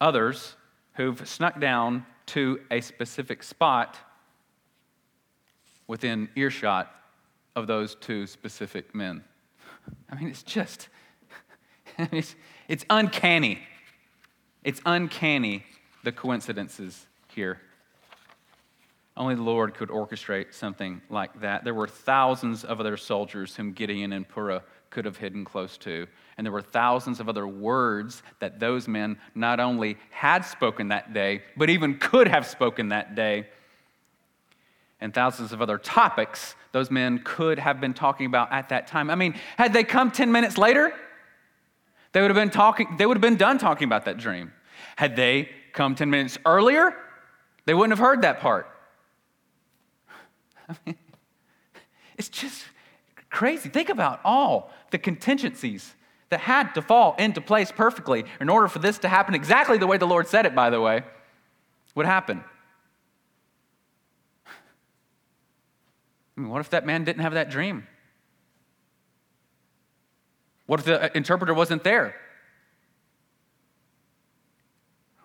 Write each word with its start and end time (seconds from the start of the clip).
others 0.00 0.56
who've 0.94 1.26
snuck 1.28 1.60
down 1.60 2.06
to 2.26 2.60
a 2.70 2.80
specific 2.80 3.42
spot 3.42 3.96
within 5.90 6.28
earshot 6.36 6.88
of 7.56 7.66
those 7.66 7.96
two 7.96 8.24
specific 8.24 8.94
men. 8.94 9.24
I 10.08 10.14
mean, 10.14 10.28
it's 10.28 10.44
just, 10.44 10.88
it's, 11.98 12.36
it's 12.68 12.84
uncanny. 12.88 13.58
It's 14.62 14.80
uncanny 14.86 15.64
the 16.04 16.12
coincidences 16.12 17.08
here. 17.34 17.60
Only 19.16 19.34
the 19.34 19.42
Lord 19.42 19.74
could 19.74 19.88
orchestrate 19.88 20.54
something 20.54 21.02
like 21.10 21.40
that. 21.40 21.64
There 21.64 21.74
were 21.74 21.88
thousands 21.88 22.62
of 22.62 22.78
other 22.78 22.96
soldiers 22.96 23.56
whom 23.56 23.72
Gideon 23.72 24.12
and 24.12 24.28
Purah 24.28 24.62
could 24.90 25.04
have 25.04 25.16
hidden 25.16 25.44
close 25.44 25.76
to. 25.78 26.06
And 26.36 26.46
there 26.46 26.52
were 26.52 26.62
thousands 26.62 27.18
of 27.18 27.28
other 27.28 27.48
words 27.48 28.22
that 28.38 28.60
those 28.60 28.86
men 28.86 29.18
not 29.34 29.58
only 29.58 29.96
had 30.10 30.44
spoken 30.44 30.88
that 30.88 31.12
day, 31.12 31.42
but 31.56 31.68
even 31.68 31.98
could 31.98 32.28
have 32.28 32.46
spoken 32.46 32.90
that 32.90 33.16
day. 33.16 33.48
And 35.00 35.14
thousands 35.14 35.52
of 35.52 35.62
other 35.62 35.78
topics 35.78 36.54
those 36.72 36.90
men 36.90 37.20
could 37.24 37.58
have 37.58 37.80
been 37.80 37.94
talking 37.94 38.26
about 38.26 38.52
at 38.52 38.68
that 38.68 38.86
time. 38.86 39.10
I 39.10 39.14
mean, 39.14 39.34
had 39.56 39.72
they 39.72 39.82
come 39.82 40.10
10 40.10 40.30
minutes 40.30 40.56
later, 40.56 40.92
they 42.12 42.20
would 42.20 42.30
have 42.30 42.36
been 42.36 42.50
talking, 42.50 42.96
they 42.96 43.06
would 43.06 43.16
have 43.16 43.22
been 43.22 43.36
done 43.36 43.58
talking 43.58 43.86
about 43.86 44.04
that 44.04 44.18
dream. 44.18 44.52
Had 44.96 45.16
they 45.16 45.48
come 45.72 45.94
10 45.94 46.10
minutes 46.10 46.38
earlier, 46.44 46.94
they 47.64 47.74
wouldn't 47.74 47.92
have 47.92 48.04
heard 48.04 48.22
that 48.22 48.40
part. 48.40 48.68
I 50.68 50.76
mean, 50.86 50.96
it's 52.16 52.28
just 52.28 52.64
crazy. 53.30 53.68
Think 53.68 53.88
about 53.88 54.20
all 54.24 54.72
the 54.90 54.98
contingencies 54.98 55.94
that 56.30 56.40
had 56.40 56.72
to 56.74 56.82
fall 56.82 57.16
into 57.18 57.40
place 57.40 57.72
perfectly 57.72 58.24
in 58.40 58.48
order 58.48 58.68
for 58.68 58.78
this 58.78 58.98
to 58.98 59.08
happen 59.08 59.34
exactly 59.34 59.78
the 59.78 59.86
way 59.86 59.98
the 59.98 60.06
Lord 60.06 60.28
said 60.28 60.46
it, 60.46 60.54
by 60.54 60.70
the 60.70 60.80
way, 60.80 61.02
would 61.94 62.06
happen. 62.06 62.44
I 66.40 66.42
mean, 66.42 66.50
what 66.50 66.60
if 66.60 66.70
that 66.70 66.86
man 66.86 67.04
didn't 67.04 67.20
have 67.20 67.34
that 67.34 67.50
dream? 67.50 67.86
What 70.64 70.80
if 70.80 70.86
the 70.86 71.02
uh, 71.02 71.08
interpreter 71.14 71.52
wasn't 71.52 71.84
there? 71.84 72.14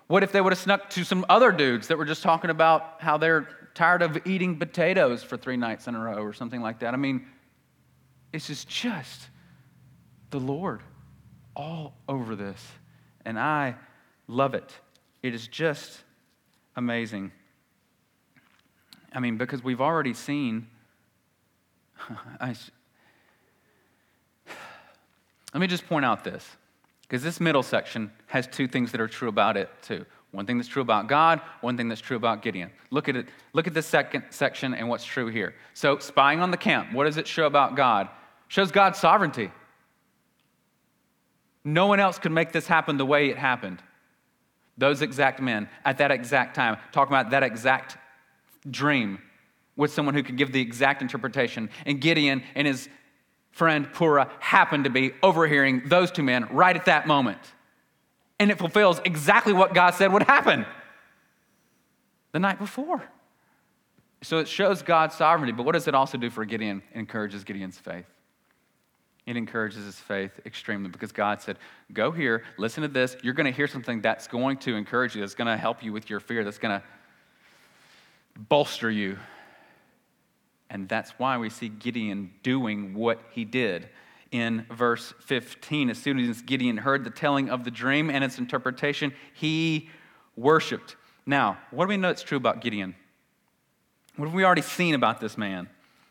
What 0.07 0.23
if 0.23 0.33
they 0.33 0.41
would 0.41 0.51
have 0.51 0.59
snuck 0.59 0.89
to 0.89 1.05
some 1.05 1.25
other 1.29 1.53
dudes 1.53 1.87
that 1.87 1.97
were 1.97 2.03
just 2.03 2.21
talking 2.21 2.49
about 2.49 2.95
how 2.99 3.17
they're 3.17 3.47
tired 3.75 4.01
of 4.01 4.27
eating 4.27 4.59
potatoes 4.59 5.23
for 5.23 5.37
three 5.37 5.55
nights 5.55 5.87
in 5.87 5.95
a 5.95 5.99
row 5.99 6.17
or 6.17 6.33
something 6.33 6.61
like 6.61 6.79
that? 6.79 6.93
I 6.93 6.97
mean, 6.97 7.25
this 8.33 8.49
is 8.49 8.65
just 8.65 9.29
the 10.31 10.39
Lord 10.41 10.81
all 11.55 11.95
over 12.09 12.35
this. 12.35 12.61
And 13.23 13.39
I 13.39 13.75
love 14.27 14.53
it. 14.53 14.69
It 15.23 15.33
is 15.33 15.47
just 15.47 15.97
amazing. 16.75 17.31
I 19.13 19.21
mean, 19.21 19.37
because 19.37 19.63
we've 19.63 19.79
already 19.79 20.13
seen. 20.13 20.67
I, 22.39 22.55
let 25.53 25.59
me 25.61 25.67
just 25.67 25.87
point 25.87 26.05
out 26.05 26.23
this. 26.23 26.45
Because 27.01 27.21
this 27.21 27.39
middle 27.39 27.63
section 27.63 28.11
has 28.27 28.47
two 28.47 28.67
things 28.67 28.91
that 28.91 28.99
are 28.99 29.07
true 29.07 29.29
about 29.29 29.57
it, 29.57 29.69
too. 29.83 30.05
One 30.31 30.45
thing 30.45 30.57
that's 30.57 30.67
true 30.67 30.81
about 30.81 31.07
God, 31.07 31.39
one 31.61 31.77
thing 31.77 31.87
that's 31.87 32.01
true 32.01 32.17
about 32.17 32.41
Gideon. 32.41 32.71
Look 32.89 33.07
at 33.07 33.15
it. 33.15 33.27
Look 33.53 33.67
at 33.67 33.73
this 33.73 33.85
second 33.85 34.23
section 34.31 34.73
and 34.73 34.89
what's 34.89 35.05
true 35.05 35.27
here. 35.27 35.53
So, 35.73 35.99
spying 35.99 36.41
on 36.41 36.51
the 36.51 36.57
camp, 36.57 36.93
what 36.93 37.05
does 37.05 37.17
it 37.17 37.27
show 37.27 37.45
about 37.45 37.75
God? 37.75 38.09
shows 38.47 38.71
God's 38.71 38.99
sovereignty. 38.99 39.51
No 41.63 41.87
one 41.87 41.99
else 41.99 42.19
could 42.19 42.31
make 42.31 42.51
this 42.51 42.67
happen 42.67 42.97
the 42.97 43.05
way 43.05 43.29
it 43.29 43.37
happened. 43.37 43.81
Those 44.77 45.01
exact 45.01 45.41
men 45.41 45.69
at 45.83 45.97
that 45.97 46.11
exact 46.11 46.55
time, 46.55 46.77
talking 46.91 47.13
about 47.13 47.31
that 47.31 47.43
exact 47.43 47.97
dream 48.69 49.19
with 49.75 49.91
someone 49.91 50.15
who 50.15 50.23
could 50.23 50.37
give 50.37 50.51
the 50.51 50.61
exact 50.61 51.01
interpretation. 51.01 51.69
And 51.85 51.99
Gideon 51.99 52.43
and 52.55 52.67
his 52.67 52.87
friend 53.51 53.87
Purah 53.93 54.29
happened 54.39 54.83
to 54.83 54.89
be 54.89 55.13
overhearing 55.23 55.83
those 55.87 56.11
two 56.11 56.23
men 56.23 56.47
right 56.51 56.75
at 56.75 56.85
that 56.85 57.07
moment. 57.07 57.39
And 58.39 58.51
it 58.51 58.57
fulfills 58.57 58.99
exactly 59.05 59.53
what 59.53 59.73
God 59.73 59.93
said 59.93 60.11
would 60.11 60.23
happen 60.23 60.65
the 62.33 62.39
night 62.39 62.59
before. 62.59 63.01
So 64.21 64.39
it 64.39 64.47
shows 64.47 64.81
God's 64.81 65.15
sovereignty, 65.15 65.51
but 65.51 65.65
what 65.65 65.73
does 65.73 65.87
it 65.87 65.95
also 65.95 66.17
do 66.17 66.29
for 66.29 66.43
Gideon? 66.45 66.81
It 66.93 66.99
encourages 66.99 67.43
Gideon's 67.43 67.77
faith. 67.77 68.05
It 69.25 69.37
encourages 69.37 69.85
his 69.85 69.95
faith 69.95 70.31
extremely 70.45 70.89
because 70.89 71.11
God 71.11 71.41
said, 71.41 71.57
Go 71.93 72.11
here, 72.11 72.43
listen 72.57 72.83
to 72.83 72.87
this. 72.87 73.15
You're 73.23 73.33
going 73.33 73.45
to 73.45 73.51
hear 73.51 73.67
something 73.67 74.01
that's 74.01 74.27
going 74.27 74.57
to 74.57 74.75
encourage 74.75 75.15
you, 75.15 75.21
that's 75.21 75.33
going 75.33 75.47
to 75.47 75.57
help 75.57 75.83
you 75.83 75.93
with 75.93 76.09
your 76.09 76.19
fear, 76.19 76.43
that's 76.43 76.57
going 76.57 76.79
to 76.79 76.85
bolster 78.49 78.91
you 78.91 79.17
and 80.75 80.89
that's 80.89 81.11
why 81.11 81.37
we 81.37 81.49
see 81.49 81.69
Gideon 81.69 82.31
doing 82.43 82.93
what 82.95 83.21
he 83.31 83.45
did. 83.45 83.87
In 84.29 84.65
verse 84.69 85.13
15, 85.21 85.89
as 85.89 85.97
soon 85.97 86.19
as 86.19 86.41
Gideon 86.41 86.75
heard 86.75 87.05
the 87.05 87.09
telling 87.09 87.49
of 87.49 87.63
the 87.63 87.71
dream 87.71 88.09
and 88.09 88.25
its 88.25 88.39
interpretation, 88.39 89.13
he 89.33 89.89
worshiped. 90.35 90.97
Now, 91.25 91.59
what 91.71 91.85
do 91.85 91.89
we 91.89 91.95
know 91.95 92.09
that's 92.09 92.23
true 92.23 92.35
about 92.35 92.59
Gideon? 92.59 92.93
What 94.17 94.25
have 94.25 94.33
we 94.33 94.43
already 94.43 94.63
seen 94.63 94.95
about 94.95 95.21
this 95.21 95.37
man? 95.37 95.69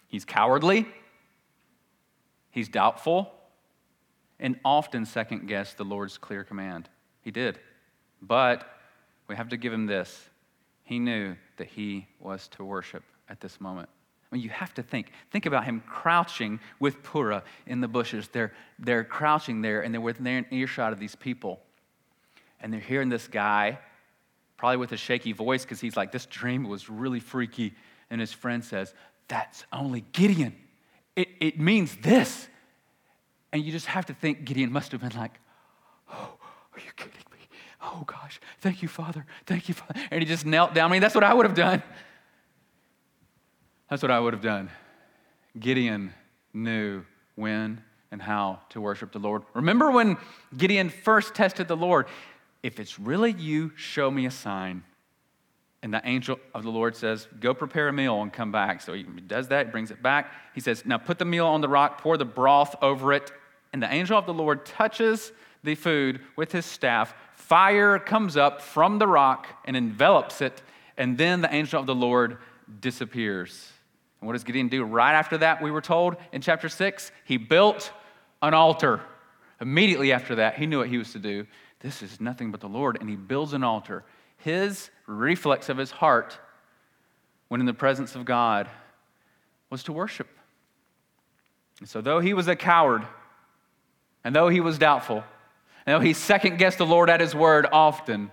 He's 0.09 0.25
cowardly, 0.25 0.89
he's 2.51 2.71
doubtful, 2.71 3.35
and 4.41 4.59
often 4.65 5.05
second 5.05 5.47
guessed 5.47 5.77
the 5.77 5.85
Lord's 5.85 6.17
clear 6.17 6.43
command. 6.43 6.89
He 7.21 7.31
did. 7.31 7.61
But 8.23 8.67
we 9.29 9.37
have 9.37 9.51
to 9.51 9.59
give 9.59 9.75
him 9.75 9.85
this. 9.85 10.31
He 10.85 10.99
knew 10.99 11.37
that 11.59 11.67
he 11.67 12.07
was 12.19 12.49
to 12.53 12.65
worship 12.65 13.05
at 13.29 13.43
this 13.43 13.61
moment. 13.61 13.91
You 14.41 14.51
have 14.51 14.75
to 14.75 14.83
think. 14.83 15.11
Think 15.31 15.47
about 15.47 15.65
him 15.65 15.83
crouching 15.87 16.61
with 16.81 17.03
Purah 17.03 17.43
in 17.67 17.81
the 17.81 17.89
bushes. 17.89 18.29
They're, 18.29 18.53
they're 18.79 19.05
crouching 19.05 19.63
there 19.63 19.83
and 19.83 19.95
they're 19.95 20.01
within 20.01 20.47
earshot 20.51 20.93
of 20.93 20.99
these 20.99 21.15
people. 21.15 21.61
And 22.61 22.73
they're 22.73 22.81
hearing 22.81 23.09
this 23.09 23.29
guy, 23.29 23.79
probably 24.57 24.79
with 24.79 24.93
a 24.93 24.97
shaky 24.97 25.33
voice, 25.33 25.65
because 25.65 25.81
he's 25.81 25.97
like, 25.97 26.13
This 26.13 26.27
dream 26.27 26.65
was 26.65 26.89
really 26.89 27.21
freaky. 27.21 27.75
And 28.11 28.21
his 28.21 28.33
friend 28.33 28.65
says, 28.65 28.95
That's 29.29 29.65
only 29.73 30.05
Gideon. 30.13 30.55
It, 31.17 31.29
it 31.41 31.61
means 31.61 31.97
this. 31.97 32.49
And 33.53 33.63
you 33.65 33.71
just 33.71 33.87
have 33.87 34.07
to 34.07 34.15
think 34.15 34.45
Gideon 34.45 34.73
must 34.73 34.93
have 34.93 35.01
been 35.01 35.17
like, 35.17 35.39
Oh, 36.11 36.37
are 36.73 36.81
you 36.81 36.91
kidding 36.97 37.13
me? 37.31 37.39
Oh 37.83 38.03
gosh, 38.07 38.41
thank 38.61 38.83
you, 38.83 38.89
Father. 38.89 39.27
Thank 39.47 39.69
you, 39.69 39.75
Father. 39.75 40.01
And 40.11 40.23
he 40.23 40.27
just 40.27 40.47
knelt 40.47 40.75
down. 40.75 40.91
I 40.91 40.93
mean, 40.93 41.03
that's 41.03 41.15
what 41.15 41.25
I 41.25 41.35
would 41.35 41.47
have 41.47 41.55
done. 41.55 41.83
That's 43.89 44.03
what 44.03 44.11
I 44.11 44.19
would 44.19 44.33
have 44.33 44.43
done. 44.43 44.71
Gideon 45.59 46.13
knew 46.53 47.05
when 47.35 47.83
and 48.11 48.23
how 48.23 48.61
to 48.71 48.81
worship 48.81 49.13
the 49.13 49.19
Lord. 49.19 49.43
Remember 49.55 49.91
when 49.91 50.17
Gideon 50.57 50.89
first 50.89 51.35
tested 51.35 51.69
the 51.69 51.77
Lord? 51.77 52.07
If 52.63 52.81
it's 52.81 52.99
really 52.99 53.33
you, 53.33 53.73
show 53.77 54.11
me 54.11 54.27
a 54.27 54.31
sign. 54.31 54.85
And 55.83 55.93
the 55.93 56.01
angel 56.05 56.39
of 56.55 56.63
the 56.63 56.71
Lord 56.71 56.97
says, 56.97 57.29
Go 57.41 57.53
prepare 57.53 57.89
a 57.89 57.93
meal 57.93 58.23
and 58.23 58.33
come 58.33 58.51
back. 58.51 58.81
So 58.81 58.95
he 58.95 59.03
does 59.03 59.49
that, 59.49 59.71
brings 59.71 59.91
it 59.91 60.03
back. 60.03 60.33
He 60.55 60.61
says, 60.63 60.87
Now 60.87 60.97
put 60.97 61.19
the 61.19 61.27
meal 61.27 61.47
on 61.47 61.61
the 61.61 61.69
rock, 61.69 62.01
pour 62.01 62.17
the 62.17 62.25
broth 62.25 62.75
over 62.81 63.13
it. 63.13 63.31
And 63.75 63.83
the 63.83 63.93
angel 63.93 64.17
of 64.17 64.25
the 64.25 64.33
Lord 64.33 64.65
touches 64.65 65.33
the 65.63 65.75
food 65.75 66.21
with 66.37 66.53
his 66.53 66.65
staff. 66.65 67.15
Fire 67.35 67.99
comes 67.99 68.37
up 68.37 68.63
from 68.63 68.99
the 68.99 69.07
rock 69.07 69.47
and 69.67 69.77
envelops 69.77 70.41
it. 70.41 70.63
And 70.97 71.19
then 71.19 71.43
the 71.43 71.53
angel 71.53 71.81
of 71.81 71.87
the 71.87 71.95
Lord 71.95 72.39
disappears. 72.81 73.74
And 74.21 74.27
what 74.27 74.33
does 74.35 74.45
Gideon 74.45 74.69
do 74.69 74.85
right 74.85 75.15
after 75.15 75.39
that? 75.39 75.63
We 75.63 75.71
were 75.71 75.81
told 75.81 76.17
in 76.33 76.41
chapter 76.41 76.69
6, 76.69 77.13
he 77.25 77.37
built 77.37 77.93
an 78.43 78.55
altar. 78.55 79.01
Immediately 79.61 80.13
after 80.13 80.37
that, 80.37 80.57
he 80.57 80.67
knew 80.67 80.79
what 80.79 80.89
he 80.89 80.99
was 80.99 81.13
to 81.13 81.19
do. 81.19 81.47
This 81.81 82.03
is 82.03 82.21
nothing 82.21 82.51
but 82.51 82.61
the 82.61 82.69
Lord, 82.69 82.99
and 83.01 83.09
he 83.09 83.17
builds 83.17 83.53
an 83.53 83.63
altar. 83.63 84.05
His 84.39 84.91
reflex 85.07 85.69
of 85.69 85.77
his 85.77 85.91
heart 85.91 86.39
when 87.49 87.61
in 87.61 87.67
the 87.67 87.75
presence 87.75 88.15
of 88.15 88.25
God 88.25 88.69
was 89.71 89.83
to 89.85 89.93
worship. 89.93 90.29
And 91.81 91.89
so, 91.89 92.01
though 92.01 92.21
he 92.21 92.35
was 92.35 92.49
a 92.49 92.57
coward, 92.57 93.07
and 94.23 94.35
though 94.35 94.49
he 94.49 94.61
was 94.61 94.79
doubtful, 94.79 95.23
and 95.85 95.95
though 95.95 96.05
he 96.05 96.15
second 96.15 96.59
guessed 96.59 96.79
the 96.79 96.87
Lord 96.87 97.11
at 97.11 97.21
his 97.21 97.35
word 97.35 97.67
often, 97.71 98.31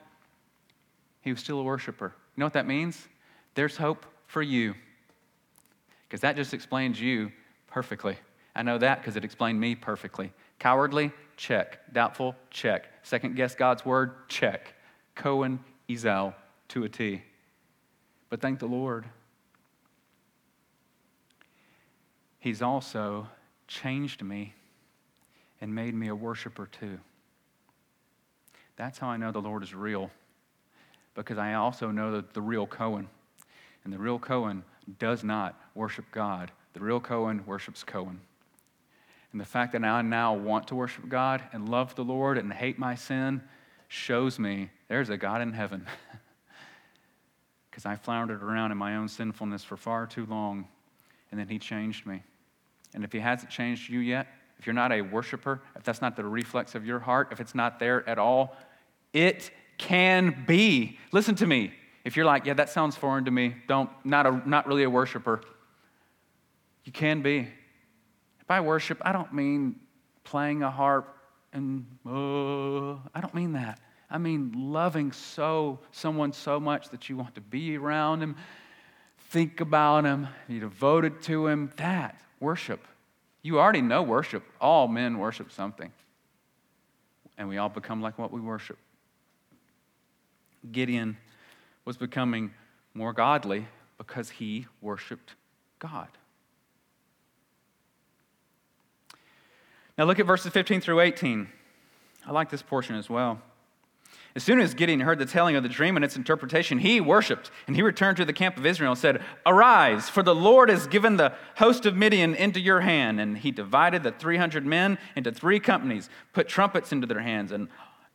he 1.22 1.32
was 1.32 1.40
still 1.42 1.60
a 1.60 1.64
worshiper. 1.64 2.14
You 2.36 2.42
know 2.42 2.46
what 2.46 2.54
that 2.54 2.68
means? 2.68 3.08
There's 3.56 3.78
hope 3.78 4.06
for 4.28 4.42
you. 4.42 4.76
Because 6.12 6.20
that 6.20 6.36
just 6.36 6.54
explains 6.54 7.00
you 7.00 7.32
perfectly. 7.68 8.18
I 8.54 8.64
know 8.64 8.78
that 8.78 9.00
because 9.00 9.16
it 9.16 9.24
explained 9.24 9.62
me 9.62 9.76
perfectly. 9.76 10.34
Cowardly, 10.60 11.14
check. 11.38 11.80
Doubtful, 11.94 12.36
check. 12.50 12.90
Second 13.02 13.38
guess 13.38 13.56
God's 13.56 13.86
word, 13.86 14.28
check. 14.28 14.74
Cohen, 15.16 15.64
Ezel, 15.88 16.34
to 16.68 16.84
a 16.84 16.90
T. 16.90 17.24
But 18.30 18.42
thank 18.42 18.60
the 18.60 18.66
Lord. 18.66 19.06
He's 22.42 22.62
also 22.62 23.30
changed 23.70 24.22
me 24.22 24.54
and 25.62 25.74
made 25.74 25.96
me 25.96 26.10
a 26.10 26.16
worshiper 26.16 26.68
too. 26.74 27.00
That's 28.76 29.00
how 29.00 29.08
I 29.08 29.16
know 29.16 29.32
the 29.32 29.40
Lord 29.40 29.64
is 29.64 29.74
real, 29.74 30.12
because 31.16 31.38
I 31.38 31.54
also 31.54 31.90
know 31.90 32.12
that 32.12 32.34
the 32.34 32.42
real 32.42 32.68
Cohen. 32.68 33.08
And 33.86 33.94
the 33.94 33.98
real 33.98 34.20
Cohen 34.20 34.64
does 35.00 35.24
not 35.24 35.60
worship 35.76 36.06
God, 36.12 36.52
the 36.74 36.80
real 36.80 37.00
Cohen 37.00 37.44
worships 37.46 37.84
Cohen. 37.84 38.22
And 39.32 39.40
the 39.40 39.46
fact 39.46 39.72
that 39.74 39.84
I 39.84 40.02
now 40.02 40.34
want 40.34 40.68
to 40.68 40.76
worship 40.76 41.08
God 41.08 41.44
and 41.54 41.70
love 41.70 41.96
the 41.96 42.04
Lord 42.04 42.38
and 42.38 42.52
hate 42.52 42.78
my 42.78 42.96
sin 42.96 43.42
shows 43.88 44.40
me 44.40 44.70
there's 44.88 45.10
a 45.10 45.18
God 45.18 45.42
in 45.42 45.54
heaven. 45.54 45.88
Because 47.70 47.86
I 47.86 47.96
floundered 47.96 48.44
around 48.44 48.74
in 48.74 48.78
my 48.78 48.98
own 48.98 49.08
sinfulness 49.08 49.64
for 49.64 49.78
far 49.78 50.06
too 50.06 50.26
long, 50.26 50.68
and 51.32 51.40
then 51.40 51.48
He 51.48 51.58
changed 51.58 52.06
me. 52.06 52.22
And 52.94 53.06
if 53.06 53.14
He 53.14 53.20
hasn't 53.20 53.50
changed 53.50 53.90
you 53.90 54.00
yet, 54.00 54.28
if 54.60 54.68
you're 54.68 54.74
not 54.74 54.92
a 54.92 55.02
worshiper, 55.02 55.62
if 55.78 55.84
that's 55.84 56.02
not 56.02 56.18
the 56.18 56.26
reflex 56.26 56.76
of 56.76 56.86
your 56.86 57.00
heart, 57.00 57.30
if 57.32 57.40
it's 57.40 57.56
not 57.56 57.80
there 57.80 58.08
at 58.10 58.20
all, 58.20 58.58
it 59.14 59.52
can 59.78 60.44
be. 60.46 61.00
Listen 61.14 61.34
to 61.36 61.48
me. 61.48 61.74
If 62.04 62.16
you're 62.16 62.26
like, 62.26 62.46
yeah, 62.46 62.56
that 62.56 62.70
sounds 62.70 62.96
foreign 62.96 63.26
to 63.26 63.32
me, 63.32 63.56
don't, 63.68 63.90
not, 64.04 64.26
a, 64.26 64.42
not 64.50 64.68
really 64.68 64.84
a 64.84 64.90
worshiper, 64.90 65.42
you 66.84 66.92
can 66.92 67.22
be. 67.22 67.48
By 68.48 68.62
worship, 68.62 69.00
I 69.02 69.12
don't 69.12 69.34
mean 69.34 69.80
playing 70.24 70.64
a 70.64 70.72
harp 70.72 71.16
and, 71.54 71.86
uh, 72.06 72.94
I 73.14 73.22
don't 73.22 73.34
mean 73.34 73.54
that. 73.54 73.80
I 74.10 74.18
mean 74.18 74.52
loving 74.56 75.12
so 75.14 75.80
someone 75.92 76.34
so 76.34 76.60
much 76.60 76.90
that 76.90 77.08
you 77.08 77.16
want 77.16 77.36
to 77.36 77.42
be 77.42 77.78
around 77.78 78.22
him, 78.22 78.36
think 79.30 79.62
about 79.62 80.04
him, 80.04 80.28
be 80.48 80.60
devoted 80.60 81.22
to 81.24 81.48
him. 81.48 81.72
That 81.78 82.20
worship. 82.40 82.86
You 83.42 83.60
already 83.60 83.82
know 83.82 84.04
worship. 84.04 84.44
All 84.60 84.88
men 84.88 85.18
worship 85.18 85.52
something. 85.52 85.92
And 87.38 87.48
we 87.48 87.58
all 87.58 87.70
become 87.70 88.02
like 88.02 88.18
what 88.18 88.32
we 88.32 88.42
worship. 88.42 88.78
Gideon 90.72 91.18
was 91.86 91.98
becoming 91.98 92.52
more 92.94 93.14
godly 93.14 93.68
because 93.98 94.30
he 94.30 94.68
worshiped 94.82 95.36
God. 95.80 96.08
Now 99.98 100.06
look 100.06 100.20
at 100.20 100.26
verses 100.26 100.52
15 100.52 100.82
through 100.82 101.00
18. 101.00 101.48
I 102.26 102.32
like 102.32 102.50
this 102.50 102.62
portion 102.62 102.96
as 102.96 103.10
well. 103.10 103.42
As 104.34 104.44
soon 104.44 104.62
as 104.62 104.74
Gideon 104.74 105.02
heard 105.02 105.20
the 105.20 105.26
telling 105.26 105.58
of 105.58 105.64
the 105.64 105.70
dream 105.70 105.98
and 105.98 106.06
its 106.06 106.16
interpretation, 106.16 106.80
he 106.80 107.02
worshiped, 107.02 107.52
and 107.68 107.76
he 107.76 107.82
returned 107.82 108.16
to 108.18 108.26
the 108.26 108.32
camp 108.32 108.56
of 108.56 108.66
Israel 108.66 108.92
and 108.92 109.00
said, 109.00 109.22
Arise, 109.46 110.08
for 110.08 110.24
the 110.24 110.34
Lord 110.34 110.70
has 110.70 110.88
given 110.88 111.18
the 111.18 111.34
host 111.58 111.86
of 111.86 111.98
Midian 111.98 112.34
into 112.36 112.60
your 112.62 112.80
hand. 112.80 113.20
And 113.20 113.38
he 113.38 113.52
divided 113.52 114.04
the 114.04 114.12
300 114.12 114.66
men 114.66 114.98
into 115.18 115.34
three 115.34 115.60
companies, 115.60 116.10
put 116.32 116.48
trumpets 116.48 116.94
into 116.94 117.08
their 117.08 117.20
hands, 117.20 117.52
and, 117.52 117.68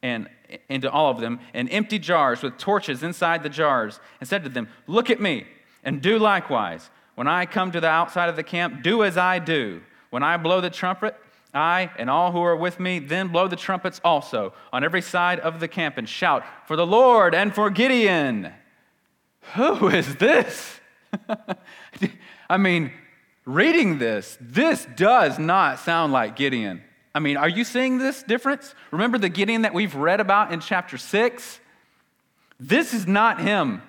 and 0.07 0.29
into 0.69 0.91
all 0.91 1.11
of 1.11 1.21
them, 1.21 1.41
and 1.55 1.69
empty 1.71 1.99
jars 1.99 2.43
with 2.43 2.57
torches 2.57 3.03
inside 3.03 3.43
the 3.43 3.49
jars, 3.49 3.99
and 4.21 4.29
said 4.29 4.45
to 4.45 4.49
them, 4.49 4.69
Look 4.87 5.11
at 5.11 5.21
me, 5.21 5.47
and 5.83 6.01
do 6.01 6.19
likewise. 6.19 6.89
When 7.17 7.27
I 7.27 7.47
come 7.47 7.73
to 7.73 7.81
the 7.81 7.89
outside 7.89 8.29
of 8.29 8.37
the 8.37 8.43
camp, 8.43 8.83
do 8.83 9.03
as 9.03 9.17
I 9.17 9.39
do. 9.39 9.81
When 10.11 10.23
I 10.23 10.37
blow 10.37 10.61
the 10.61 10.71
trumpet, 10.71 11.17
I 11.53 11.91
and 11.97 12.11
all 12.11 12.31
who 12.33 12.43
are 12.43 12.57
with 12.57 12.79
me, 12.79 12.99
then 12.99 13.29
blow 13.29 13.49
the 13.49 13.57
trumpets 13.57 14.01
also 14.05 14.53
on 14.73 14.85
every 14.85 15.03
side 15.03 15.41
of 15.41 15.59
the 15.59 15.69
camp 15.69 15.97
and 15.97 16.09
shout 16.09 16.45
for 16.67 16.77
the 16.77 16.87
Lord 16.87 17.35
and 17.35 17.55
for 17.55 17.71
Gideon. 17.71 18.53
Who 19.55 19.89
is 19.89 20.17
this? 20.17 20.81
I 22.51 22.59
mean, 22.59 22.93
reading 23.45 23.99
this, 23.99 24.37
this 24.41 24.87
does 24.97 25.39
not 25.39 25.79
sound 25.79 26.13
like 26.13 26.37
Gideon. 26.37 26.83
I 27.17 27.19
mean, 27.19 27.39
are 27.39 27.49
you 27.49 27.65
seeing 27.65 27.97
this 27.97 28.23
difference? 28.23 28.75
Remember 28.91 29.17
the 29.17 29.31
Gideon 29.31 29.63
that 29.63 29.73
we've 29.73 29.95
read 29.95 30.21
about 30.21 30.53
in 30.53 30.61
chapter 30.61 30.99
6? 30.99 31.61
This 32.61 32.93
is 32.93 33.07
not 33.07 33.41
him. 33.41 33.81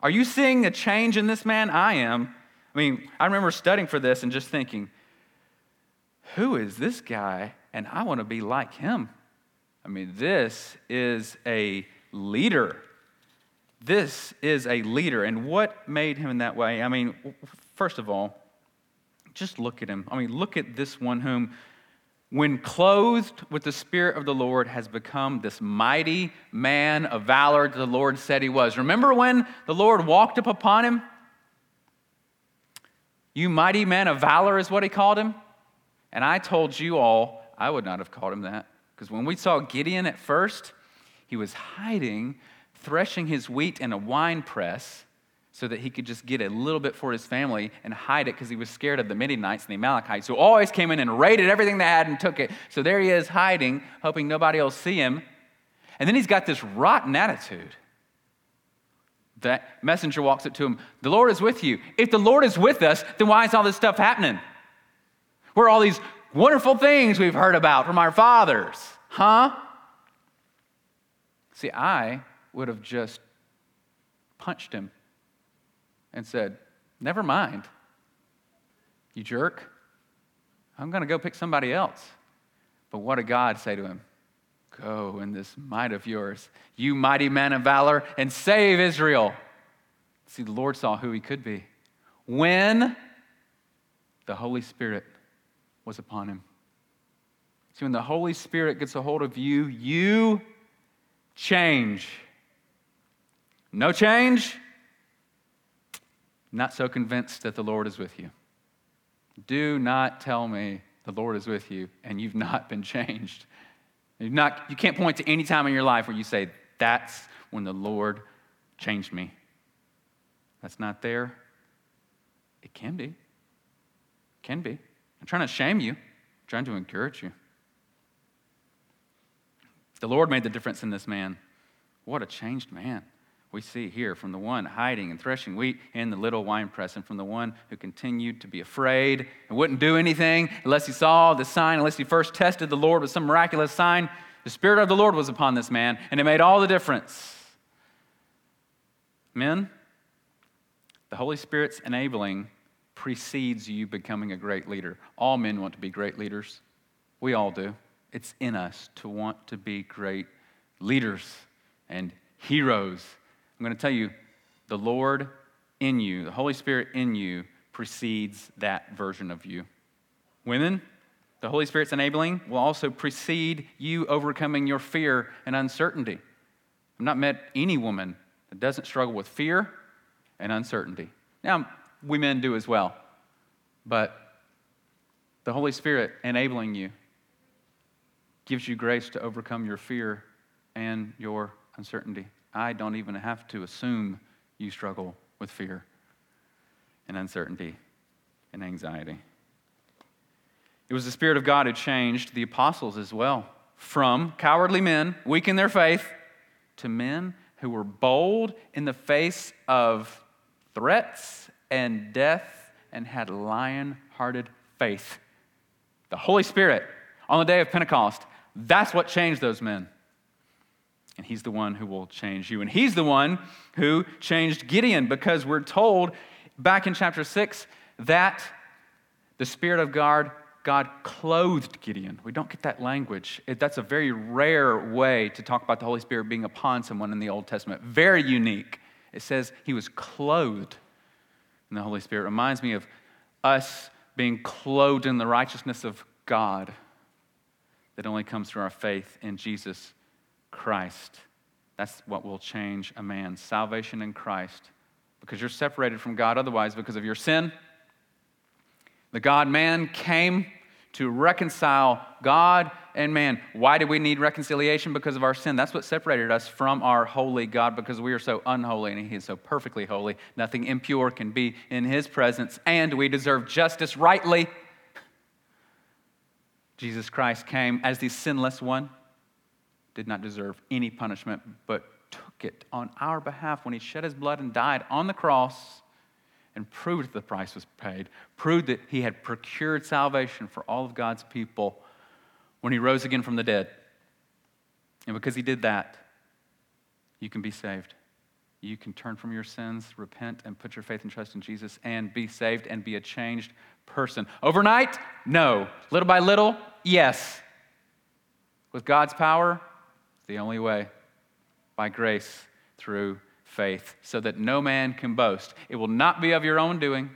Are 0.00 0.08
you 0.08 0.24
seeing 0.24 0.64
a 0.64 0.70
change 0.70 1.18
in 1.18 1.26
this 1.26 1.44
man? 1.44 1.68
I 1.68 1.96
am. 1.96 2.34
I 2.74 2.78
mean, 2.78 3.10
I 3.20 3.26
remember 3.26 3.50
studying 3.50 3.86
for 3.86 3.98
this 3.98 4.22
and 4.22 4.32
just 4.32 4.48
thinking, 4.48 4.88
who 6.34 6.56
is 6.56 6.78
this 6.78 7.02
guy? 7.02 7.52
And 7.74 7.86
I 7.88 8.04
want 8.04 8.20
to 8.20 8.24
be 8.24 8.40
like 8.40 8.72
him. 8.72 9.10
I 9.84 9.88
mean, 9.88 10.14
this 10.16 10.78
is 10.88 11.36
a 11.44 11.86
leader. 12.10 12.78
This 13.84 14.32
is 14.40 14.66
a 14.66 14.80
leader. 14.80 15.24
And 15.24 15.44
what 15.44 15.86
made 15.86 16.16
him 16.16 16.30
in 16.30 16.38
that 16.38 16.56
way? 16.56 16.82
I 16.82 16.88
mean, 16.88 17.14
first 17.74 17.98
of 17.98 18.08
all, 18.08 18.45
just 19.36 19.58
look 19.58 19.82
at 19.82 19.88
him. 19.88 20.04
I 20.10 20.16
mean, 20.16 20.32
look 20.32 20.56
at 20.56 20.74
this 20.74 21.00
one 21.00 21.20
whom, 21.20 21.52
when 22.30 22.58
clothed 22.58 23.42
with 23.50 23.62
the 23.62 23.70
Spirit 23.70 24.16
of 24.16 24.24
the 24.24 24.34
Lord, 24.34 24.66
has 24.66 24.88
become 24.88 25.40
this 25.40 25.60
mighty 25.60 26.32
man 26.50 27.06
of 27.06 27.22
valor 27.22 27.68
that 27.68 27.76
the 27.76 27.86
Lord 27.86 28.18
said 28.18 28.42
he 28.42 28.48
was. 28.48 28.76
Remember 28.76 29.14
when 29.14 29.46
the 29.66 29.74
Lord 29.74 30.04
walked 30.04 30.38
up 30.38 30.46
upon 30.48 30.84
him? 30.84 31.02
You 33.34 33.48
mighty 33.48 33.84
man 33.84 34.08
of 34.08 34.20
valor 34.20 34.58
is 34.58 34.70
what 34.70 34.82
he 34.82 34.88
called 34.88 35.18
him. 35.18 35.34
And 36.12 36.24
I 36.24 36.38
told 36.38 36.78
you 36.78 36.98
all, 36.98 37.44
I 37.56 37.70
would 37.70 37.84
not 37.84 38.00
have 38.00 38.10
called 38.10 38.32
him 38.32 38.42
that. 38.42 38.66
Because 38.94 39.10
when 39.10 39.24
we 39.24 39.36
saw 39.36 39.60
Gideon 39.60 40.06
at 40.06 40.18
first, 40.18 40.72
he 41.26 41.36
was 41.36 41.52
hiding, 41.52 42.36
threshing 42.76 43.26
his 43.26 43.48
wheat 43.50 43.78
in 43.78 43.92
a 43.92 43.96
wine 43.96 44.42
press 44.42 45.05
so 45.56 45.66
that 45.66 45.80
he 45.80 45.88
could 45.88 46.04
just 46.04 46.26
get 46.26 46.42
a 46.42 46.50
little 46.50 46.78
bit 46.78 46.94
for 46.94 47.12
his 47.12 47.24
family 47.24 47.72
and 47.82 47.94
hide 47.94 48.28
it 48.28 48.34
because 48.34 48.50
he 48.50 48.56
was 48.56 48.68
scared 48.68 49.00
of 49.00 49.08
the 49.08 49.14
Midianites 49.14 49.64
and 49.64 49.70
the 49.70 49.76
Amalekites, 49.76 50.26
who 50.26 50.36
always 50.36 50.70
came 50.70 50.90
in 50.90 51.00
and 51.00 51.18
raided 51.18 51.48
everything 51.48 51.78
they 51.78 51.84
had 51.84 52.08
and 52.08 52.20
took 52.20 52.38
it. 52.38 52.50
So 52.68 52.82
there 52.82 53.00
he 53.00 53.08
is 53.08 53.26
hiding, 53.26 53.82
hoping 54.02 54.28
nobody 54.28 54.60
will 54.60 54.70
see 54.70 54.96
him. 54.96 55.22
And 55.98 56.06
then 56.06 56.14
he's 56.14 56.26
got 56.26 56.44
this 56.44 56.62
rotten 56.62 57.16
attitude. 57.16 57.74
That 59.40 59.82
messenger 59.82 60.20
walks 60.20 60.44
up 60.44 60.52
to 60.52 60.66
him, 60.66 60.78
The 61.00 61.08
Lord 61.08 61.30
is 61.30 61.40
with 61.40 61.64
you. 61.64 61.78
If 61.96 62.10
the 62.10 62.18
Lord 62.18 62.44
is 62.44 62.58
with 62.58 62.82
us, 62.82 63.02
then 63.16 63.26
why 63.26 63.46
is 63.46 63.54
all 63.54 63.62
this 63.62 63.76
stuff 63.76 63.96
happening? 63.96 64.38
Where 65.54 65.70
all 65.70 65.80
these 65.80 66.00
wonderful 66.34 66.76
things 66.76 67.18
we've 67.18 67.32
heard 67.32 67.54
about 67.54 67.86
from 67.86 67.96
our 67.96 68.12
fathers, 68.12 68.76
huh? 69.08 69.56
See, 71.54 71.70
I 71.72 72.20
would 72.52 72.68
have 72.68 72.82
just 72.82 73.20
punched 74.36 74.74
him 74.74 74.90
and 76.16 76.26
said, 76.26 76.56
Never 76.98 77.22
mind, 77.22 77.62
you 79.14 79.22
jerk. 79.22 79.70
I'm 80.78 80.90
going 80.90 81.02
to 81.02 81.06
go 81.06 81.18
pick 81.18 81.34
somebody 81.34 81.72
else. 81.72 82.04
But 82.90 82.98
what 82.98 83.16
did 83.16 83.26
God 83.26 83.58
say 83.58 83.76
to 83.76 83.84
him? 83.84 84.00
Go 84.82 85.20
in 85.20 85.32
this 85.32 85.54
might 85.56 85.92
of 85.92 86.06
yours, 86.06 86.48
you 86.74 86.94
mighty 86.94 87.28
man 87.28 87.52
of 87.52 87.62
valor, 87.62 88.02
and 88.18 88.32
save 88.32 88.80
Israel. 88.80 89.32
See, 90.26 90.42
the 90.42 90.52
Lord 90.52 90.76
saw 90.76 90.96
who 90.96 91.12
he 91.12 91.20
could 91.20 91.44
be. 91.44 91.64
When 92.26 92.96
the 94.26 94.34
Holy 94.34 94.60
Spirit 94.60 95.04
was 95.84 95.98
upon 95.98 96.28
him. 96.28 96.42
See, 97.74 97.84
when 97.84 97.92
the 97.92 98.02
Holy 98.02 98.32
Spirit 98.32 98.78
gets 98.78 98.94
a 98.94 99.02
hold 99.02 99.22
of 99.22 99.36
you, 99.36 99.66
you 99.66 100.40
change. 101.34 102.08
No 103.70 103.92
change? 103.92 104.56
Not 106.52 106.72
so 106.72 106.88
convinced 106.88 107.42
that 107.42 107.54
the 107.54 107.64
Lord 107.64 107.86
is 107.86 107.98
with 107.98 108.18
you. 108.18 108.30
Do 109.46 109.78
not 109.78 110.20
tell 110.20 110.48
me 110.48 110.80
the 111.04 111.12
Lord 111.12 111.36
is 111.36 111.46
with 111.46 111.70
you 111.70 111.88
and 112.04 112.20
you've 112.20 112.34
not 112.34 112.68
been 112.68 112.82
changed. 112.82 113.46
You've 114.18 114.32
not, 114.32 114.62
you 114.68 114.76
can't 114.76 114.96
point 114.96 115.18
to 115.18 115.30
any 115.30 115.44
time 115.44 115.66
in 115.66 115.74
your 115.74 115.82
life 115.82 116.08
where 116.08 116.16
you 116.16 116.24
say, 116.24 116.48
That's 116.78 117.22
when 117.50 117.64
the 117.64 117.72
Lord 117.72 118.20
changed 118.78 119.12
me. 119.12 119.32
That's 120.62 120.80
not 120.80 121.02
there. 121.02 121.34
It 122.62 122.72
can 122.72 122.96
be. 122.96 123.04
It 123.04 123.14
Can 124.42 124.62
be. 124.62 124.78
I'm 125.20 125.26
trying 125.26 125.42
to 125.42 125.52
shame 125.52 125.80
you, 125.80 125.92
I'm 125.92 126.46
trying 126.46 126.64
to 126.64 126.72
encourage 126.72 127.22
you. 127.22 127.32
The 130.00 130.08
Lord 130.08 130.30
made 130.30 130.42
the 130.42 130.50
difference 130.50 130.82
in 130.82 130.90
this 130.90 131.06
man. 131.06 131.38
What 132.04 132.22
a 132.22 132.26
changed 132.26 132.70
man 132.70 133.02
we 133.52 133.60
see 133.60 133.88
here 133.88 134.14
from 134.14 134.32
the 134.32 134.38
one 134.38 134.64
hiding 134.64 135.10
and 135.10 135.20
threshing 135.20 135.56
wheat 135.56 135.78
in 135.94 136.10
the 136.10 136.16
little 136.16 136.44
wine 136.44 136.68
press, 136.68 136.96
and 136.96 137.04
from 137.04 137.16
the 137.16 137.24
one 137.24 137.54
who 137.70 137.76
continued 137.76 138.40
to 138.42 138.48
be 138.48 138.60
afraid 138.60 139.26
and 139.48 139.56
wouldn't 139.56 139.80
do 139.80 139.96
anything 139.96 140.50
unless 140.64 140.86
he 140.86 140.92
saw 140.92 141.32
the 141.34 141.44
sign, 141.44 141.78
unless 141.78 141.96
he 141.96 142.04
first 142.04 142.34
tested 142.34 142.68
the 142.68 142.76
Lord 142.76 143.02
with 143.02 143.10
some 143.10 143.24
miraculous 143.24 143.72
sign. 143.72 144.10
The 144.44 144.50
Spirit 144.50 144.80
of 144.80 144.88
the 144.88 144.96
Lord 144.96 145.14
was 145.14 145.28
upon 145.28 145.54
this 145.54 145.70
man, 145.70 145.98
and 146.10 146.20
it 146.20 146.24
made 146.24 146.40
all 146.40 146.60
the 146.60 146.66
difference. 146.66 147.34
Men, 149.34 149.70
The 151.10 151.16
Holy 151.16 151.36
Spirit's 151.36 151.80
enabling 151.80 152.48
precedes 152.94 153.68
you 153.68 153.86
becoming 153.86 154.32
a 154.32 154.36
great 154.36 154.68
leader. 154.68 154.98
All 155.16 155.38
men 155.38 155.60
want 155.60 155.74
to 155.74 155.80
be 155.80 155.90
great 155.90 156.18
leaders. 156.18 156.60
We 157.20 157.34
all 157.34 157.50
do. 157.50 157.74
It's 158.12 158.34
in 158.40 158.56
us 158.56 158.90
to 158.96 159.08
want 159.08 159.46
to 159.48 159.56
be 159.56 159.82
great 159.82 160.26
leaders 160.80 161.36
and 161.88 162.12
heroes. 162.38 163.04
I'm 163.58 163.64
going 163.64 163.74
to 163.74 163.80
tell 163.80 163.90
you 163.90 164.10
the 164.68 164.78
Lord 164.78 165.28
in 165.80 166.00
you, 166.00 166.24
the 166.24 166.30
Holy 166.30 166.52
Spirit 166.52 166.88
in 166.94 167.14
you, 167.14 167.44
precedes 167.72 168.50
that 168.58 168.96
version 168.96 169.30
of 169.30 169.44
you. 169.46 169.64
Women, 170.44 170.80
the 171.40 171.48
Holy 171.48 171.66
Spirit's 171.66 171.92
enabling 171.92 172.40
will 172.48 172.58
also 172.58 172.90
precede 172.90 173.66
you 173.78 174.06
overcoming 174.06 174.66
your 174.66 174.78
fear 174.78 175.32
and 175.44 175.54
uncertainty. 175.54 176.18
I've 176.98 177.04
not 177.04 177.18
met 177.18 177.42
any 177.54 177.76
woman 177.76 178.16
that 178.50 178.60
doesn't 178.60 178.86
struggle 178.86 179.14
with 179.14 179.28
fear 179.28 179.70
and 180.38 180.50
uncertainty. 180.50 181.10
Now, 181.44 181.68
we 182.02 182.18
men 182.18 182.40
do 182.40 182.56
as 182.56 182.66
well, 182.66 182.96
but 183.84 184.16
the 185.44 185.52
Holy 185.52 185.72
Spirit 185.72 186.12
enabling 186.24 186.74
you 186.74 186.90
gives 188.44 188.66
you 188.66 188.76
grace 188.76 189.08
to 189.10 189.20
overcome 189.20 189.66
your 189.66 189.76
fear 189.76 190.24
and 190.74 191.12
your 191.18 191.52
uncertainty. 191.76 192.26
I 192.56 192.72
don't 192.72 192.96
even 192.96 193.14
have 193.14 193.46
to 193.48 193.62
assume 193.64 194.18
you 194.56 194.70
struggle 194.70 195.14
with 195.38 195.50
fear 195.50 195.84
and 197.06 197.16
uncertainty 197.16 197.76
and 198.54 198.64
anxiety. 198.64 199.18
It 200.88 200.94
was 200.94 201.04
the 201.04 201.10
Spirit 201.10 201.36
of 201.36 201.44
God 201.44 201.66
who 201.66 201.74
changed 201.74 202.34
the 202.34 202.42
apostles 202.42 202.96
as 202.96 203.12
well 203.12 203.46
from 203.76 204.32
cowardly 204.38 204.80
men, 204.80 205.14
weak 205.26 205.48
in 205.48 205.56
their 205.56 205.68
faith, 205.68 206.08
to 206.78 206.88
men 206.88 207.34
who 207.56 207.68
were 207.68 207.84
bold 207.84 208.54
in 208.72 208.86
the 208.86 208.94
face 208.94 209.52
of 209.68 210.24
threats 210.74 211.50
and 211.70 212.14
death 212.14 212.72
and 212.90 213.06
had 213.06 213.28
lion 213.28 213.98
hearted 214.12 214.48
faith. 214.78 215.18
The 216.08 216.16
Holy 216.16 216.42
Spirit 216.42 216.84
on 217.28 217.38
the 217.38 217.44
day 217.44 217.60
of 217.60 217.70
Pentecost, 217.70 218.22
that's 218.54 218.94
what 218.94 219.08
changed 219.08 219.42
those 219.42 219.60
men. 219.60 219.90
And 221.16 221.26
He's 221.26 221.42
the 221.42 221.50
one 221.50 221.74
who 221.74 221.86
will 221.86 222.06
change 222.06 222.50
you. 222.50 222.60
And 222.60 222.70
He's 222.70 222.94
the 222.94 223.04
one 223.04 223.38
who 223.76 224.04
changed 224.20 224.66
Gideon 224.66 225.06
because 225.06 225.46
we're 225.46 225.60
told 225.60 226.12
back 226.58 226.86
in 226.86 226.94
chapter 226.94 227.24
6 227.24 227.66
that 228.00 228.42
the 229.38 229.46
Spirit 229.46 229.80
of 229.80 229.92
God, 229.92 230.30
God 230.62 230.88
clothed 231.02 231.80
Gideon. 231.80 232.20
We 232.24 232.32
don't 232.32 232.48
get 232.48 232.62
that 232.62 232.80
language. 232.80 233.40
It, 233.46 233.60
that's 233.60 233.78
a 233.78 233.82
very 233.82 234.12
rare 234.12 234.92
way 234.92 235.30
to 235.30 235.42
talk 235.42 235.62
about 235.62 235.80
the 235.80 235.86
Holy 235.86 236.00
Spirit 236.00 236.28
being 236.28 236.44
upon 236.44 236.82
someone 236.82 237.12
in 237.12 237.18
the 237.18 237.30
Old 237.30 237.46
Testament. 237.46 237.82
Very 237.82 238.22
unique. 238.22 238.80
It 239.12 239.22
says 239.22 239.52
he 239.64 239.72
was 239.72 239.88
clothed 239.88 240.76
in 241.70 241.74
the 241.74 241.82
Holy 241.82 242.00
Spirit. 242.00 242.22
It 242.22 242.26
reminds 242.26 242.62
me 242.62 242.72
of 242.72 242.86
us 243.42 243.90
being 244.16 244.42
clothed 244.42 245.06
in 245.06 245.18
the 245.18 245.26
righteousness 245.26 245.84
of 245.84 246.04
God 246.24 246.72
that 247.96 248.06
only 248.06 248.24
comes 248.24 248.50
through 248.50 248.62
our 248.62 248.70
faith 248.70 249.18
in 249.22 249.36
Jesus 249.36 249.92
Christ. 250.56 251.20
That's 251.76 252.02
what 252.06 252.24
will 252.24 252.38
change 252.38 252.92
a 252.96 253.02
man 253.02 253.36
salvation 253.36 254.02
in 254.02 254.12
Christ. 254.12 254.70
Because 255.20 255.40
you're 255.40 255.50
separated 255.50 256.00
from 256.00 256.14
God 256.14 256.38
otherwise 256.38 256.74
because 256.74 256.96
of 256.96 257.04
your 257.04 257.14
sin. 257.14 257.52
The 259.12 259.20
God 259.20 259.48
man 259.48 259.88
came 259.88 260.46
to 260.94 261.10
reconcile 261.10 262.04
God 262.22 262.70
and 262.94 263.12
man. 263.12 263.40
Why 263.52 263.76
do 263.76 263.86
we 263.86 263.98
need 263.98 264.18
reconciliation? 264.18 264.94
Because 264.94 265.14
of 265.14 265.22
our 265.22 265.34
sin. 265.34 265.54
That's 265.54 265.74
what 265.74 265.84
separated 265.84 266.30
us 266.30 266.48
from 266.48 266.82
our 266.82 267.04
holy 267.04 267.46
God 267.46 267.76
because 267.76 268.00
we 268.00 268.14
are 268.14 268.18
so 268.18 268.40
unholy 268.46 268.92
and 268.92 269.08
He 269.08 269.16
is 269.16 269.24
so 269.24 269.36
perfectly 269.36 269.84
holy. 269.84 270.16
Nothing 270.36 270.64
impure 270.64 271.10
can 271.10 271.32
be 271.32 271.54
in 271.68 271.84
His 271.84 272.08
presence, 272.08 272.58
and 272.64 272.94
we 272.94 273.08
deserve 273.08 273.46
justice 273.46 273.96
rightly. 273.96 274.48
Jesus 276.78 277.10
Christ 277.10 277.46
came 277.46 277.80
as 277.84 277.98
the 277.98 278.08
sinless 278.08 278.62
one 278.62 278.88
did 279.96 280.06
not 280.06 280.20
deserve 280.20 280.62
any 280.70 280.90
punishment, 280.90 281.42
but 281.66 281.84
took 282.12 282.44
it 282.44 282.64
on 282.72 282.90
our 283.00 283.18
behalf 283.18 283.64
when 283.64 283.74
he 283.74 283.80
shed 283.80 284.04
his 284.04 284.14
blood 284.14 284.38
and 284.38 284.52
died 284.52 284.84
on 284.90 285.08
the 285.08 285.14
cross 285.14 285.82
and 286.54 286.70
proved 286.70 287.12
the 287.12 287.20
price 287.20 287.54
was 287.54 287.64
paid, 287.76 288.08
proved 288.36 288.68
that 288.68 288.78
he 288.88 289.02
had 289.02 289.22
procured 289.22 289.84
salvation 289.84 290.46
for 290.46 290.62
all 290.64 290.84
of 290.84 290.94
God's 290.94 291.24
people 291.24 291.82
when 292.60 292.72
he 292.72 292.78
rose 292.78 293.04
again 293.04 293.22
from 293.22 293.36
the 293.36 293.42
dead. 293.42 293.68
And 295.06 295.14
because 295.14 295.34
he 295.34 295.42
did 295.42 295.62
that, 295.62 295.96
you 297.18 297.28
can 297.28 297.42
be 297.42 297.50
saved. 297.50 297.94
You 298.60 298.76
can 298.76 298.92
turn 298.92 299.16
from 299.16 299.32
your 299.32 299.44
sins, 299.44 299.86
repent, 299.96 300.42
and 300.44 300.58
put 300.58 300.76
your 300.76 300.82
faith 300.82 301.02
and 301.02 301.10
trust 301.10 301.34
in 301.34 301.40
Jesus 301.40 301.78
and 301.84 302.12
be 302.12 302.26
saved 302.26 302.66
and 302.66 302.84
be 302.84 302.96
a 302.96 303.00
changed 303.00 303.52
person. 303.84 304.26
Overnight? 304.42 304.98
No. 305.24 305.68
Little 305.90 306.06
by 306.06 306.18
little? 306.18 306.56
Yes. 306.82 307.40
With 308.72 308.84
God's 308.84 309.14
power? 309.14 309.60
The 310.26 310.38
only 310.38 310.58
way 310.58 310.88
by 311.76 311.88
grace 311.88 312.44
through 312.78 313.20
faith, 313.44 313.94
so 314.02 314.20
that 314.20 314.38
no 314.38 314.60
man 314.60 314.92
can 314.92 315.14
boast. 315.14 315.54
It 315.68 315.76
will 315.76 315.88
not 315.88 316.20
be 316.20 316.32
of 316.32 316.44
your 316.44 316.58
own 316.58 316.78
doing, 316.78 317.10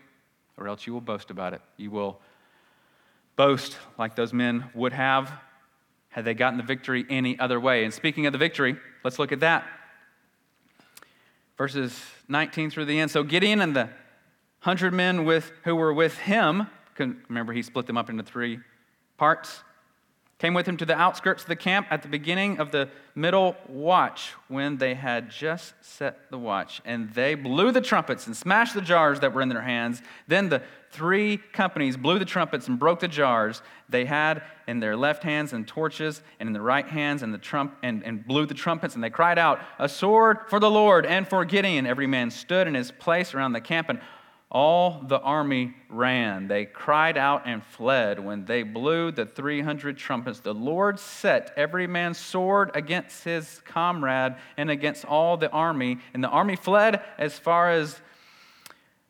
or 0.57 0.69
else 0.69 0.87
you 0.87 0.93
will 0.93 1.01
boast 1.01 1.31
about 1.31 1.53
it. 1.55 1.61
You 1.77 1.91
will 1.91 2.21
boast 3.37 3.77
like 3.99 4.17
those 4.17 4.33
men 4.33 4.71
would 4.75 4.93
have 4.93 5.33
had 6.11 6.25
they 6.25 6.35
gotten 6.35 6.57
the 6.57 6.65
victory 6.65 7.05
any 7.09 7.39
other 7.39 7.59
way. 7.59 7.85
And 7.85 7.95
speaking 7.95 8.27
of 8.27 8.33
the 8.33 8.39
victory, 8.39 8.77
let's 9.05 9.19
look 9.19 9.33
at 9.33 9.41
that. 9.41 9.65
Verses 11.57 11.99
19 12.29 12.71
through 12.71 12.87
the 12.87 12.99
end. 12.99 13.11
So 13.11 13.23
Gideon 13.23 13.61
and 13.61 13.75
the 13.75 13.91
hundred 14.61 14.93
men 14.93 15.25
with, 15.25 15.53
who 15.65 15.75
were 15.75 15.93
with 15.93 16.19
him, 16.19 16.67
remember 16.99 17.53
he 17.53 17.63
split 17.63 17.87
them 17.87 17.97
up 17.97 18.11
into 18.11 18.23
three 18.23 18.61
parts 19.17 19.63
came 20.41 20.55
with 20.55 20.67
him 20.67 20.79
to 20.79 20.87
the 20.87 20.99
outskirts 20.99 21.43
of 21.43 21.49
the 21.49 21.55
camp 21.55 21.87
at 21.91 22.01
the 22.01 22.09
beginning 22.09 22.59
of 22.59 22.73
the 22.73 22.89
middle 23.15 23.55
watch 23.69 24.33
when 24.49 24.79
they 24.79 24.95
had 24.95 25.31
just 25.31 25.75
set 25.83 26.31
the 26.31 26.39
watch. 26.39 26.81
And 26.87 27.11
they 27.11 27.35
blew 27.35 27.71
the 27.73 27.83
trumpets 27.83 28.27
and 28.27 28.35
smashed 28.35 28.75
the 28.75 28.81
jars 28.81 29.21
that 29.21 29.35
were 29.35 29.43
in 29.43 29.51
their 29.51 29.61
hands. 29.61 30.01
Then 30.27 30.49
the 30.49 30.63
three 30.91 31.37
companies 31.37 31.99
blew 31.99 32.19
the 32.19 32.25
trumpets 32.25 32.69
and 32.69 32.79
broke 32.79 33.01
the 33.01 33.09
jars 33.09 33.61
they 33.91 34.07
had 34.07 34.43
in 34.67 34.81
their 34.81 34.97
left 34.97 35.23
hands 35.23 35.53
and 35.53 35.69
torches 35.69 36.23
and 36.41 36.49
in 36.49 36.55
the 36.55 36.61
right 36.61 36.89
hands 36.89 37.23
and 37.23 37.35
the 37.35 37.39
trump 37.39 37.77
and, 37.83 38.03
and 38.05 38.27
blew 38.27 38.47
the 38.47 38.55
trumpets 38.55 38.95
and 38.95 39.05
they 39.05 39.11
cried 39.11 39.39
out 39.39 39.61
a 39.79 39.89
sword 39.89 40.39
for 40.49 40.59
the 40.59 40.71
lord 40.71 41.07
and 41.07 41.29
for 41.29 41.45
gideon 41.45 41.87
every 41.87 42.09
man 42.09 42.29
stood 42.29 42.67
in 42.67 42.75
his 42.75 42.91
place 42.91 43.35
around 43.35 43.53
the 43.53 43.61
camp 43.61 43.89
and 43.89 44.01
all 44.51 45.05
the 45.07 45.21
army 45.21 45.75
ran. 45.89 46.49
They 46.49 46.65
cried 46.65 47.17
out 47.17 47.43
and 47.47 47.63
fled 47.63 48.19
when 48.19 48.47
they 48.47 48.65
blew 48.65 49.13
the 49.13 49.25
300 49.25 49.97
trumpets. 49.97 50.41
The 50.41 50.53
Lord 50.53 50.99
set 50.99 51.53
every 51.57 51.87
man's 51.87 52.19
sword 52.19 52.73
against 52.75 53.23
his 53.23 53.61
comrade 53.65 54.35
and 54.57 54.69
against 54.69 55.05
all 55.05 55.37
the 55.37 55.51
army. 55.51 55.99
And 56.15 56.25
the 56.25 56.29
army 56.29 56.57
fled 56.57 57.01
as 57.17 57.39
far 57.39 57.71
as 57.71 58.01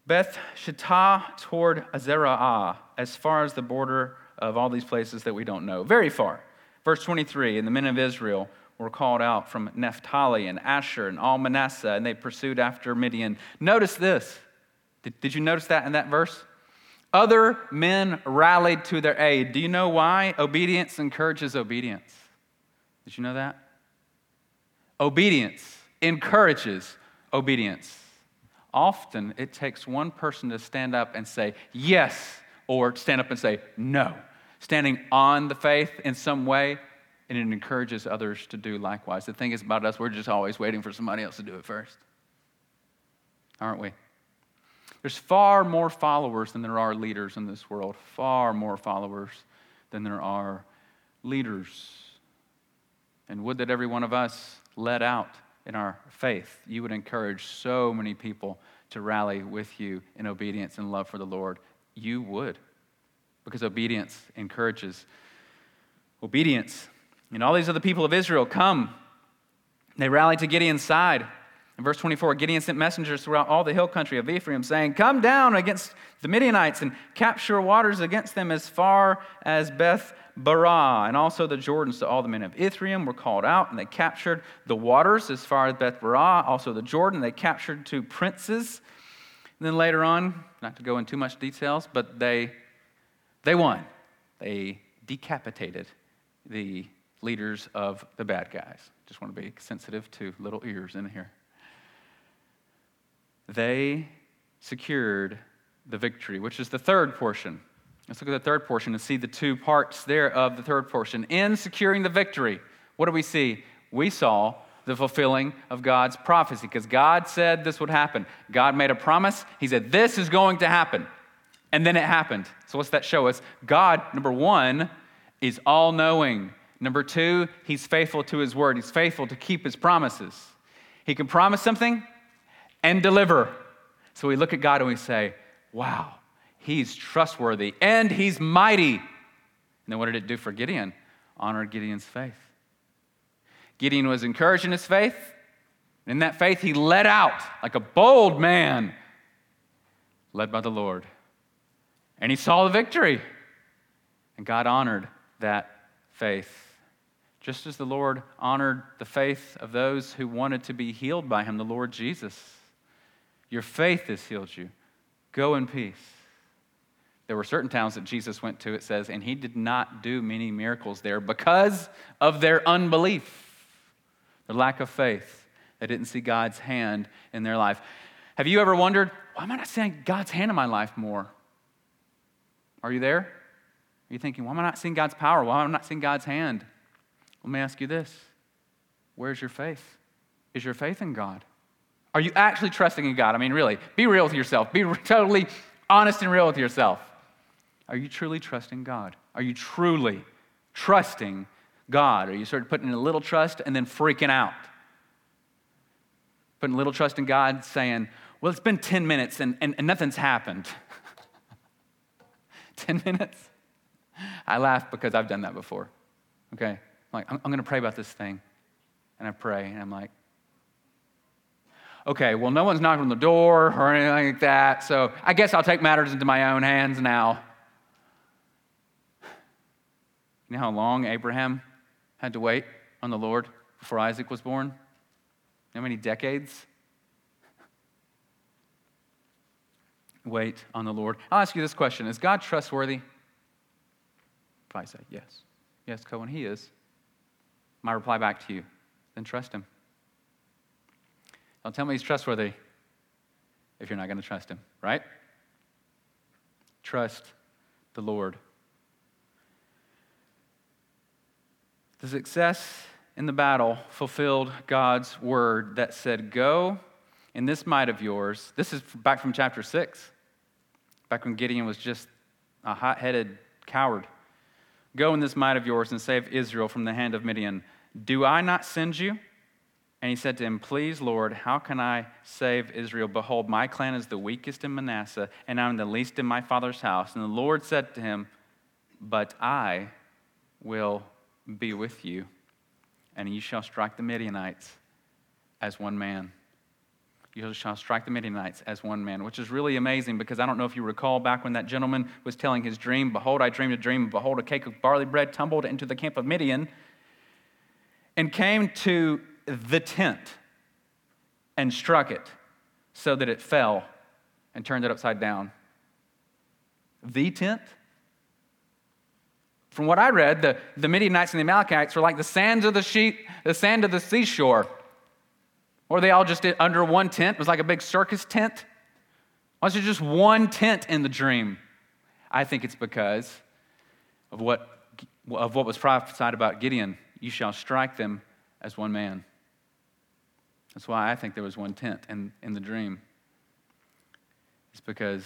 Beth 0.07 0.37
Shittah 0.57 1.37
toward 1.39 1.87
Azerah, 1.93 2.77
as 2.99 3.17
far 3.17 3.45
as 3.45 3.55
the 3.55 3.63
border 3.63 4.17
of 4.39 4.59
all 4.59 4.69
these 4.69 4.85
places 4.85 5.23
that 5.23 5.35
we 5.35 5.45
don't 5.45 5.65
know. 5.65 5.85
Very 5.85 6.11
far. 6.11 6.45
Verse 6.85 7.03
23 7.03 7.57
And 7.57 7.67
the 7.67 7.71
men 7.71 7.87
of 7.87 7.99
Israel 7.99 8.51
were 8.77 8.91
called 8.91 9.23
out 9.23 9.51
from 9.51 9.71
Naphtali 9.75 10.49
and 10.49 10.59
Asher 10.59 11.09
and 11.09 11.19
all 11.19 11.39
Manasseh, 11.39 11.93
and 11.93 12.05
they 12.05 12.15
pursued 12.15 12.59
after 12.59 12.95
Midian. 12.95 13.39
Notice 13.59 13.95
this. 13.95 14.39
Did, 15.03 15.21
did 15.21 15.35
you 15.35 15.41
notice 15.41 15.67
that 15.67 15.87
in 15.87 15.93
that 15.93 16.09
verse? 16.09 16.43
Other 17.13 17.59
men 17.73 18.21
rallied 18.25 18.85
to 18.87 19.01
their 19.01 19.21
aid. 19.21 19.53
Do 19.53 19.61
you 19.61 19.69
know 19.69 19.89
why? 19.89 20.35
Obedience 20.39 20.99
encourages 20.99 21.57
obedience. 21.57 22.15
Did 23.05 23.17
you 23.17 23.23
know 23.25 23.35
that? 23.35 23.59
Obedience 25.01 25.79
encourages 26.01 26.97
obedience. 27.33 27.99
Often 28.73 29.35
it 29.39 29.53
takes 29.53 29.87
one 29.87 30.11
person 30.11 30.51
to 30.51 30.59
stand 30.59 30.95
up 30.95 31.17
and 31.17 31.27
say 31.27 31.55
yes, 31.73 32.37
or 32.69 32.95
stand 32.95 33.21
up 33.21 33.31
and 33.31 33.39
say 33.39 33.59
no. 33.77 34.15
Standing 34.61 35.01
on 35.11 35.49
the 35.49 35.55
faith 35.55 35.91
in 36.05 36.15
some 36.15 36.47
way, 36.47 36.79
and 37.29 37.39
it 37.39 37.41
encourages 37.41 38.07
others 38.07 38.47
to 38.49 38.57
do 38.57 38.79
likewise. 38.79 39.27
The 39.27 39.33
thing 39.33 39.53
is 39.53 39.63
about 39.63 39.85
us, 39.85 39.99
we're 39.99 40.11
just 40.11 40.29
always 40.29 40.59
waiting 40.59 40.83
for 40.83 40.93
somebody 40.93 41.23
else 41.23 41.37
to 41.37 41.43
do 41.43 41.57
it 41.57 41.65
first. 41.65 41.97
Aren't 43.61 43.81
we? 43.81 43.91
There's 45.03 45.17
far 45.17 45.65
more 45.65 45.89
followers 45.89 46.53
than 46.53 46.63
there 46.63 46.79
are 46.79 46.95
leaders 46.95 47.37
in 47.37 47.47
this 47.47 47.71
world, 47.71 47.97
far 48.15 48.53
more 48.53 48.77
followers 48.77 49.31
than 49.91 50.03
there 50.03 50.21
are 50.21 50.65
leaders. 51.23 51.89
And 53.29 53.45
would 53.45 53.59
that 53.59 53.71
every 53.71 53.87
one 53.87 54.03
of 54.03 54.13
us 54.13 54.61
led 54.77 55.03
out 55.03 55.35
in 55.67 55.75
our 55.75 55.99
faith, 56.09 56.61
you 56.67 56.83
would 56.83 56.93
encourage 56.93 57.45
so 57.47 57.95
many 57.95 58.15
people 58.15 58.59
to 58.91 59.01
rally 59.01 59.43
with 59.43 59.79
you 59.79 60.03
in 60.17 60.27
obedience 60.27 60.79
and 60.79 60.91
love 60.91 61.09
for 61.09 61.19
the 61.19 61.27
Lord. 61.27 61.59
You 61.95 62.23
would, 62.23 62.59
because 63.45 63.63
obedience 63.63 64.21
encourages 64.37 65.07
obedience. 66.23 66.89
And 67.33 67.43
all 67.43 67.55
these 67.55 67.69
other 67.69 67.81
people 67.81 68.05
of 68.05 68.13
Israel 68.13 68.45
come. 68.45 68.95
They 69.97 70.09
rally 70.09 70.37
to 70.37 70.47
Gideon's 70.47 70.83
side. 70.83 71.27
In 71.81 71.85
verse 71.85 71.97
24, 71.97 72.35
Gideon 72.35 72.61
sent 72.61 72.77
messengers 72.77 73.25
throughout 73.25 73.49
all 73.49 73.65
the 73.65 73.73
hill 73.73 73.89
country 73.89 74.19
of 74.19 74.29
Ephraim, 74.29 74.63
saying, 74.63 74.93
Come 74.93 75.23
down 75.23 75.57
against 75.57 75.95
the 76.21 76.29
Midianites 76.29 76.83
and 76.83 76.95
capture 77.15 77.59
waters 77.59 78.01
against 78.01 78.35
them 78.35 78.51
as 78.53 78.69
far 78.69 79.21
as 79.45 79.71
Beth 79.71 80.13
Barah. 80.39 81.09
And 81.09 81.17
also 81.17 81.47
the 81.47 81.57
Jordans 81.57 82.01
to 82.01 82.07
all 82.07 82.21
the 82.23 82.29
men 82.29 82.43
of 82.43 82.55
Ephraim 82.61 83.07
were 83.07 83.15
called 83.15 83.47
out, 83.47 83.71
and 83.71 83.79
they 83.79 83.87
captured 83.87 84.43
the 84.67 84.77
waters 84.77 85.31
as 85.31 85.47
far 85.47 85.69
as 85.69 85.75
Beth 85.77 86.03
Barah, 86.03 86.47
also 86.47 86.75
the 86.75 86.83
Jordan. 86.83 87.23
They 87.23 87.33
captured 87.33 87.87
two 87.87 88.03
princes. 88.03 88.83
And 89.59 89.67
then 89.67 89.79
later 89.79 90.05
on, 90.05 90.35
not 90.61 90.77
to 90.77 90.83
go 90.83 90.99
into 90.99 91.13
too 91.13 91.17
much 91.17 91.39
details, 91.39 91.89
but 91.91 92.19
they, 92.19 92.53
they 93.45 93.55
won. 93.55 93.87
They 94.39 94.83
decapitated 95.07 95.87
the 96.45 96.87
leaders 97.23 97.71
of 97.73 98.05
the 98.19 98.25
bad 98.27 98.51
guys. 98.51 98.81
Just 99.07 99.23
want 99.23 99.35
to 99.35 99.41
be 99.41 99.55
sensitive 99.59 100.11
to 100.11 100.35
little 100.39 100.61
ears 100.67 100.95
in 100.95 101.09
here. 101.09 101.31
They 103.53 104.09
secured 104.61 105.37
the 105.87 105.99
victory, 105.99 106.39
which 106.39 106.61
is 106.61 106.69
the 106.69 106.79
third 106.79 107.17
portion. 107.17 107.61
Let's 108.07 108.21
look 108.21 108.29
at 108.29 108.33
the 108.33 108.45
third 108.45 108.67
portion 108.67 108.93
and 108.93 109.01
see 109.01 109.17
the 109.17 109.27
two 109.27 109.57
parts 109.57 110.05
there 110.05 110.33
of 110.33 110.57
the 110.57 110.63
third 110.63 110.89
portion. 110.89 111.25
In 111.25 111.57
securing 111.57 112.05
the 112.05 112.09
victory, 112.09 112.61
what 112.97 113.07
do 113.07 113.13
we 113.13 113.23
see? 113.23 113.65
We 113.91 114.09
saw 114.09 114.55
the 114.85 114.95
fulfilling 114.95 115.53
of 115.69 115.83
God's 115.83 116.17
prophecy 116.17 116.69
because 116.69 116.87
God 116.87 117.27
said 117.27 117.65
this 117.65 117.81
would 117.81 117.91
happen. 117.91 118.25
God 118.53 118.77
made 118.77 118.91
a 118.93 118.95
promise. 118.95 119.45
He 119.59 119.67
said, 119.67 119.91
This 119.91 120.17
is 120.17 120.29
going 120.29 120.59
to 120.59 120.69
happen. 120.69 121.07
And 121.73 121.85
then 121.85 121.97
it 121.97 122.05
happened. 122.05 122.47
So, 122.67 122.79
what's 122.79 122.91
that 122.91 123.05
show 123.05 123.27
us? 123.27 123.43
God, 123.67 124.03
number 124.15 124.33
one, 124.33 124.91
is 125.41 125.61
all 125.67 125.93
knowing. 125.93 126.53
Number 126.79 127.03
two, 127.03 127.49
he's 127.65 127.87
faithful 127.87 128.23
to 128.25 128.39
his 128.39 128.55
word. 128.55 128.77
He's 128.77 128.91
faithful 128.91 129.27
to 129.27 129.37
keep 129.37 129.65
his 129.65 129.77
promises. 129.77 130.35
He 131.05 131.15
can 131.15 131.27
promise 131.27 131.61
something 131.61 132.03
and 132.83 133.03
deliver. 133.03 133.53
So 134.15 134.29
we 134.29 134.37
look 134.37 134.53
at 134.53 134.61
God 134.61 134.81
and 134.81 134.89
we 134.89 134.97
say, 134.97 135.35
wow, 135.73 136.15
he's 136.59 136.95
trustworthy 136.95 137.75
and 137.81 138.11
he's 138.11 138.41
mighty. 138.41 138.95
And 138.95 139.03
then 139.89 139.99
what 139.99 140.07
did 140.07 140.17
it 140.17 140.27
do 140.27 140.37
for 140.37 140.53
Gideon? 140.53 140.93
Honored 141.37 141.71
Gideon's 141.71 142.05
faith. 142.05 142.35
Gideon 143.79 144.09
was 144.09 144.25
encouraged 144.25 144.65
in 144.65 144.73
his 144.73 144.85
faith. 144.85 145.17
And 146.07 146.13
in 146.13 146.19
that 146.21 146.39
faith, 146.39 146.61
he 146.61 146.75
led 146.75 147.07
out 147.07 147.41
like 147.63 147.75
a 147.75 147.81
bold 147.81 148.41
man, 148.41 148.93
led 150.33 150.53
by 150.53 150.61
the 150.61 150.71
Lord. 150.71 151.07
And 152.19 152.31
he 152.31 152.37
saw 152.37 152.65
the 152.65 152.71
victory. 152.71 153.21
And 154.37 154.45
God 154.45 154.67
honored 154.67 155.09
that 155.41 155.71
faith. 156.13 156.51
Just 157.41 157.67
as 157.67 157.79
the 157.79 157.87
Lord 157.87 158.23
honored 158.39 158.83
the 158.99 159.07
faith 159.07 159.57
of 159.61 159.73
those 159.73 160.13
who 160.13 160.29
wanted 160.29 160.65
to 160.65 160.75
be 160.75 160.93
healed 160.93 161.29
by 161.29 161.45
him, 161.45 161.57
the 161.57 161.65
Lord 161.65 161.91
Jesus. 161.91 162.39
Your 163.51 163.63
faith 163.63 164.05
has 164.05 164.25
healed 164.25 164.57
you. 164.57 164.71
Go 165.33 165.57
in 165.57 165.67
peace. 165.67 165.95
There 167.27 167.37
were 167.37 167.45
certain 167.45 167.71
towns 167.71 167.95
that 167.95 168.05
Jesus 168.05 168.43
went 168.43 168.59
to, 168.61 168.75
it 168.75 168.83
says, 168.83 169.09
and 169.09 169.23
he 169.23 169.35
did 169.35 169.57
not 169.57 170.03
do 170.03 170.23
many 170.23 170.51
miracles 170.51 171.01
there 171.01 171.21
because 171.21 171.89
of 172.21 172.41
their 172.41 172.67
unbelief, 172.69 173.69
their 174.47 174.57
lack 174.57 174.81
of 174.81 174.91
faith. 174.91 175.47
They 175.79 175.87
didn't 175.87 176.07
see 176.07 176.21
God's 176.21 176.59
hand 176.59 177.09
in 177.33 177.43
their 177.43 177.57
life. 177.57 177.81
Have 178.35 178.47
you 178.47 178.61
ever 178.61 178.75
wondered, 178.75 179.11
why 179.35 179.45
am 179.45 179.53
I 179.53 179.57
not 179.57 179.69
seeing 179.69 180.03
God's 180.05 180.31
hand 180.31 180.51
in 180.51 180.57
my 180.57 180.65
life 180.65 180.97
more? 180.97 181.31
Are 182.83 182.91
you 182.91 183.01
there? 183.01 183.19
Are 183.19 184.13
you 184.13 184.19
thinking, 184.19 184.45
why 184.45 184.51
am 184.51 184.59
I 184.59 184.63
not 184.63 184.79
seeing 184.79 184.95
God's 184.95 185.15
power? 185.15 185.45
Why 185.45 185.63
am 185.63 185.69
I 185.69 185.73
not 185.73 185.87
seeing 185.87 186.01
God's 186.01 186.25
hand? 186.25 186.65
Let 187.45 187.51
me 187.51 187.61
ask 187.61 187.81
you 187.81 187.87
this 187.87 188.13
Where's 189.15 189.41
your 189.41 189.51
faith? 189.51 189.99
Is 190.53 190.65
your 190.65 190.75
faith 190.75 191.01
in 191.01 191.13
God? 191.13 191.45
Are 192.15 192.21
you 192.21 192.33
actually 192.35 192.71
trusting 192.71 193.05
in 193.05 193.15
God? 193.15 193.35
I 193.35 193.39
mean, 193.39 193.53
really, 193.53 193.79
be 193.97 194.07
real 194.07 194.25
with 194.25 194.33
yourself. 194.33 194.73
Be 194.73 194.83
totally 195.05 195.47
honest 195.89 196.23
and 196.23 196.31
real 196.31 196.47
with 196.47 196.59
yourself. 196.59 197.01
Are 197.89 197.97
you 197.97 198.09
truly 198.09 198.41
trusting 198.41 198.85
God? 198.85 199.17
Are 199.35 199.43
you 199.43 199.55
truly 199.55 200.25
trusting 200.75 201.47
God? 201.89 202.29
Are 202.29 202.35
you 202.35 202.45
sort 202.45 202.63
of 202.63 202.69
putting 202.69 202.89
in 202.89 202.95
a 202.95 203.01
little 203.01 203.21
trust 203.21 203.61
and 203.65 203.75
then 203.75 203.87
freaking 203.87 204.31
out? 204.31 204.53
Putting 206.61 206.75
a 206.75 206.77
little 206.77 206.93
trust 206.93 207.19
in 207.19 207.25
God, 207.25 207.65
saying, 207.65 208.09
Well, 208.41 208.51
it's 208.51 208.61
been 208.61 208.79
10 208.79 209.07
minutes 209.07 209.41
and, 209.41 209.57
and, 209.61 209.75
and 209.79 209.87
nothing's 209.87 210.17
happened. 210.17 210.69
10 212.77 213.03
minutes? 213.05 213.51
I 214.47 214.59
laugh 214.59 214.91
because 214.91 215.15
I've 215.15 215.29
done 215.29 215.43
that 215.43 215.55
before. 215.55 215.91
Okay? 216.55 216.71
I'm 216.71 216.79
like, 217.13 217.27
I'm, 217.31 217.41
I'm 217.45 217.51
going 217.51 217.63
to 217.63 217.69
pray 217.69 217.79
about 217.79 217.97
this 217.97 218.11
thing. 218.11 218.41
And 219.19 219.29
I 219.29 219.33
pray, 219.33 219.67
and 219.67 219.81
I'm 219.81 219.91
like, 219.91 220.11
okay, 222.07 222.35
well, 222.35 222.51
no 222.51 222.65
one's 222.65 222.81
knocking 222.81 223.03
on 223.03 223.09
the 223.09 223.15
door 223.15 223.67
or 223.67 223.95
anything 223.95 224.33
like 224.33 224.41
that, 224.41 224.83
so 224.83 225.13
I 225.23 225.33
guess 225.33 225.55
I'll 225.55 225.63
take 225.63 225.83
matters 225.83 226.13
into 226.13 226.25
my 226.25 226.53
own 226.53 226.63
hands 226.63 227.01
now. 227.01 227.41
You 230.49 230.57
know 230.57 230.59
how 230.59 230.71
long 230.71 231.05
Abraham 231.05 231.63
had 232.19 232.33
to 232.33 232.41
wait 232.41 232.65
on 233.03 233.11
the 233.11 233.19
Lord 233.19 233.49
before 233.79 233.99
Isaac 233.99 234.31
was 234.31 234.41
born? 234.41 234.75
How 235.75 235.81
many 235.81 235.97
decades? 235.97 236.67
Wait 240.25 240.65
on 240.75 240.85
the 240.85 240.93
Lord. 240.93 241.17
I'll 241.31 241.41
ask 241.41 241.55
you 241.55 241.63
this 241.63 241.75
question 241.75 242.07
Is 242.07 242.19
God 242.19 242.43
trustworthy? 242.43 243.01
If 244.69 244.77
I 244.77 244.85
say 244.85 244.99
yes. 245.09 245.43
Yes, 245.87 246.05
Cohen, 246.05 246.29
he 246.29 246.45
is. 246.45 246.71
My 247.83 247.93
reply 247.93 248.19
back 248.19 248.47
to 248.47 248.53
you 248.53 248.65
then 249.15 249.25
trust 249.25 249.53
him. 249.53 249.65
Don't 251.65 251.75
tell 251.75 251.85
me 251.85 251.95
he's 251.95 252.03
trustworthy 252.03 252.53
if 253.79 253.91
you're 253.91 253.97
not 253.97 254.07
going 254.07 254.17
to 254.17 254.27
trust 254.27 254.49
him, 254.49 254.59
right? 254.81 255.03
Trust 256.83 257.25
the 257.95 258.03
Lord. 258.03 258.37
The 262.01 262.09
success 262.09 262.85
in 263.17 263.27
the 263.27 263.33
battle 263.33 263.79
fulfilled 263.91 264.51
God's 264.67 265.21
word 265.21 265.77
that 265.77 265.93
said, 265.93 266.31
Go 266.31 266.79
in 267.35 267.45
this 267.45 267.67
might 267.67 267.89
of 267.89 268.01
yours. 268.01 268.53
This 268.57 268.73
is 268.73 268.81
back 268.95 269.21
from 269.21 269.33
chapter 269.33 269.63
6, 269.63 270.11
back 271.11 271.25
when 271.25 271.35
Gideon 271.35 271.67
was 271.67 271.77
just 271.77 272.09
a 272.65 272.75
hot 272.75 272.99
headed 272.99 273.39
coward. 273.67 274.07
Go 274.97 275.15
in 275.15 275.21
this 275.21 275.37
might 275.37 275.57
of 275.57 275.67
yours 275.67 275.93
and 275.93 276.01
save 276.01 276.29
Israel 276.29 276.69
from 276.69 276.85
the 276.85 276.95
hand 276.95 277.15
of 277.15 277.25
Midian. 277.25 277.63
Do 278.05 278.25
I 278.25 278.41
not 278.41 278.65
send 278.65 278.99
you? 278.99 279.19
And 280.03 280.09
he 280.09 280.17
said 280.17 280.39
to 280.39 280.45
him, 280.45 280.59
Please, 280.59 281.01
Lord, 281.01 281.33
how 281.33 281.59
can 281.59 281.79
I 281.79 282.07
save 282.23 282.71
Israel? 282.71 283.09
Behold, 283.09 283.49
my 283.49 283.67
clan 283.67 283.95
is 283.95 284.07
the 284.07 284.17
weakest 284.17 284.65
in 284.65 284.75
Manasseh, 284.75 285.29
and 285.47 285.61
I'm 285.61 285.77
the 285.77 285.85
least 285.85 286.19
in 286.19 286.25
my 286.25 286.41
father's 286.41 286.81
house. 286.81 287.15
And 287.15 287.23
the 287.23 287.29
Lord 287.29 287.65
said 287.65 287.95
to 287.95 288.01
him, 288.01 288.27
But 289.01 289.35
I 289.41 289.89
will 290.63 291.03
be 291.59 291.75
with 291.75 292.05
you, 292.05 292.27
and 293.15 293.33
you 293.33 293.41
shall 293.41 293.63
strike 293.63 293.97
the 293.97 294.03
Midianites 294.03 294.73
as 295.61 295.79
one 295.79 295.99
man. 295.99 296.33
You 297.35 297.53
shall 297.53 297.77
strike 297.77 298.07
the 298.07 298.11
Midianites 298.11 298.63
as 298.67 298.83
one 298.83 299.05
man, 299.05 299.23
which 299.23 299.39
is 299.39 299.51
really 299.51 299.77
amazing 299.77 300.19
because 300.19 300.41
I 300.41 300.47
don't 300.47 300.59
know 300.59 300.65
if 300.65 300.75
you 300.75 300.83
recall 300.83 301.21
back 301.21 301.45
when 301.45 301.53
that 301.53 301.67
gentleman 301.67 302.11
was 302.25 302.35
telling 302.35 302.65
his 302.65 302.77
dream 302.77 303.13
Behold, 303.13 303.41
I 303.41 303.51
dreamed 303.51 303.73
a 303.73 303.77
dream, 303.77 304.11
behold, 304.11 304.39
a 304.39 304.43
cake 304.43 304.67
of 304.67 304.81
barley 304.83 305.05
bread 305.05 305.33
tumbled 305.33 305.65
into 305.65 305.87
the 305.87 305.95
camp 305.95 306.17
of 306.17 306.27
Midian 306.27 306.69
and 308.17 308.33
came 308.33 308.69
to 308.69 309.21
the 309.47 309.81
tent 309.81 310.21
and 311.57 311.73
struck 311.73 312.11
it 312.11 312.31
so 312.93 313.17
that 313.17 313.29
it 313.29 313.41
fell 313.41 313.85
and 314.55 314.65
turned 314.65 314.85
it 314.85 314.91
upside 314.91 315.21
down. 315.21 315.53
The 317.03 317.31
tent? 317.31 317.63
From 319.71 319.87
what 319.87 319.99
I 319.99 320.11
read, 320.11 320.43
the, 320.43 320.57
the 320.77 320.89
Midianites 320.89 321.33
and 321.33 321.39
the 321.39 321.43
Amalekites 321.43 321.95
were 321.95 322.03
like 322.03 322.17
the 322.17 322.25
sands 322.25 322.65
of 322.65 322.75
the 322.75 322.83
sheep, 322.83 323.21
the 323.45 323.55
sand 323.55 323.85
of 323.85 323.91
the 323.91 324.01
seashore. 324.01 324.67
Or 325.89 326.01
they 326.01 326.11
all 326.11 326.25
just 326.25 326.43
did 326.43 326.57
under 326.59 326.85
one 326.85 327.09
tent. 327.09 327.37
It 327.37 327.39
was 327.39 327.49
like 327.49 327.59
a 327.59 327.65
big 327.65 327.83
circus 327.83 328.25
tent. 328.25 328.65
Why 329.59 329.67
was 329.67 329.75
there 329.75 329.83
just 329.83 330.01
one 330.01 330.49
tent 330.49 330.87
in 330.89 331.03
the 331.03 331.09
dream? 331.09 331.59
I 332.31 332.45
think 332.45 332.65
it's 332.65 332.75
because 332.75 333.33
of 334.33 334.41
what, 334.41 334.69
of 335.31 335.55
what 335.55 335.67
was 335.67 335.79
prophesied 335.79 336.35
about 336.35 336.61
Gideon. 336.61 336.97
You 337.19 337.31
shall 337.31 337.53
strike 337.53 337.97
them 337.97 338.23
as 338.61 338.77
one 338.77 338.93
man. 338.93 339.25
That's 340.75 340.87
why 340.87 341.11
I 341.11 341.17
think 341.17 341.35
there 341.35 341.43
was 341.43 341.57
one 341.57 341.75
tent 341.75 342.03
in, 342.09 342.33
in 342.43 342.53
the 342.53 342.61
dream. 342.61 343.01
It's 344.73 344.81
because 344.81 345.25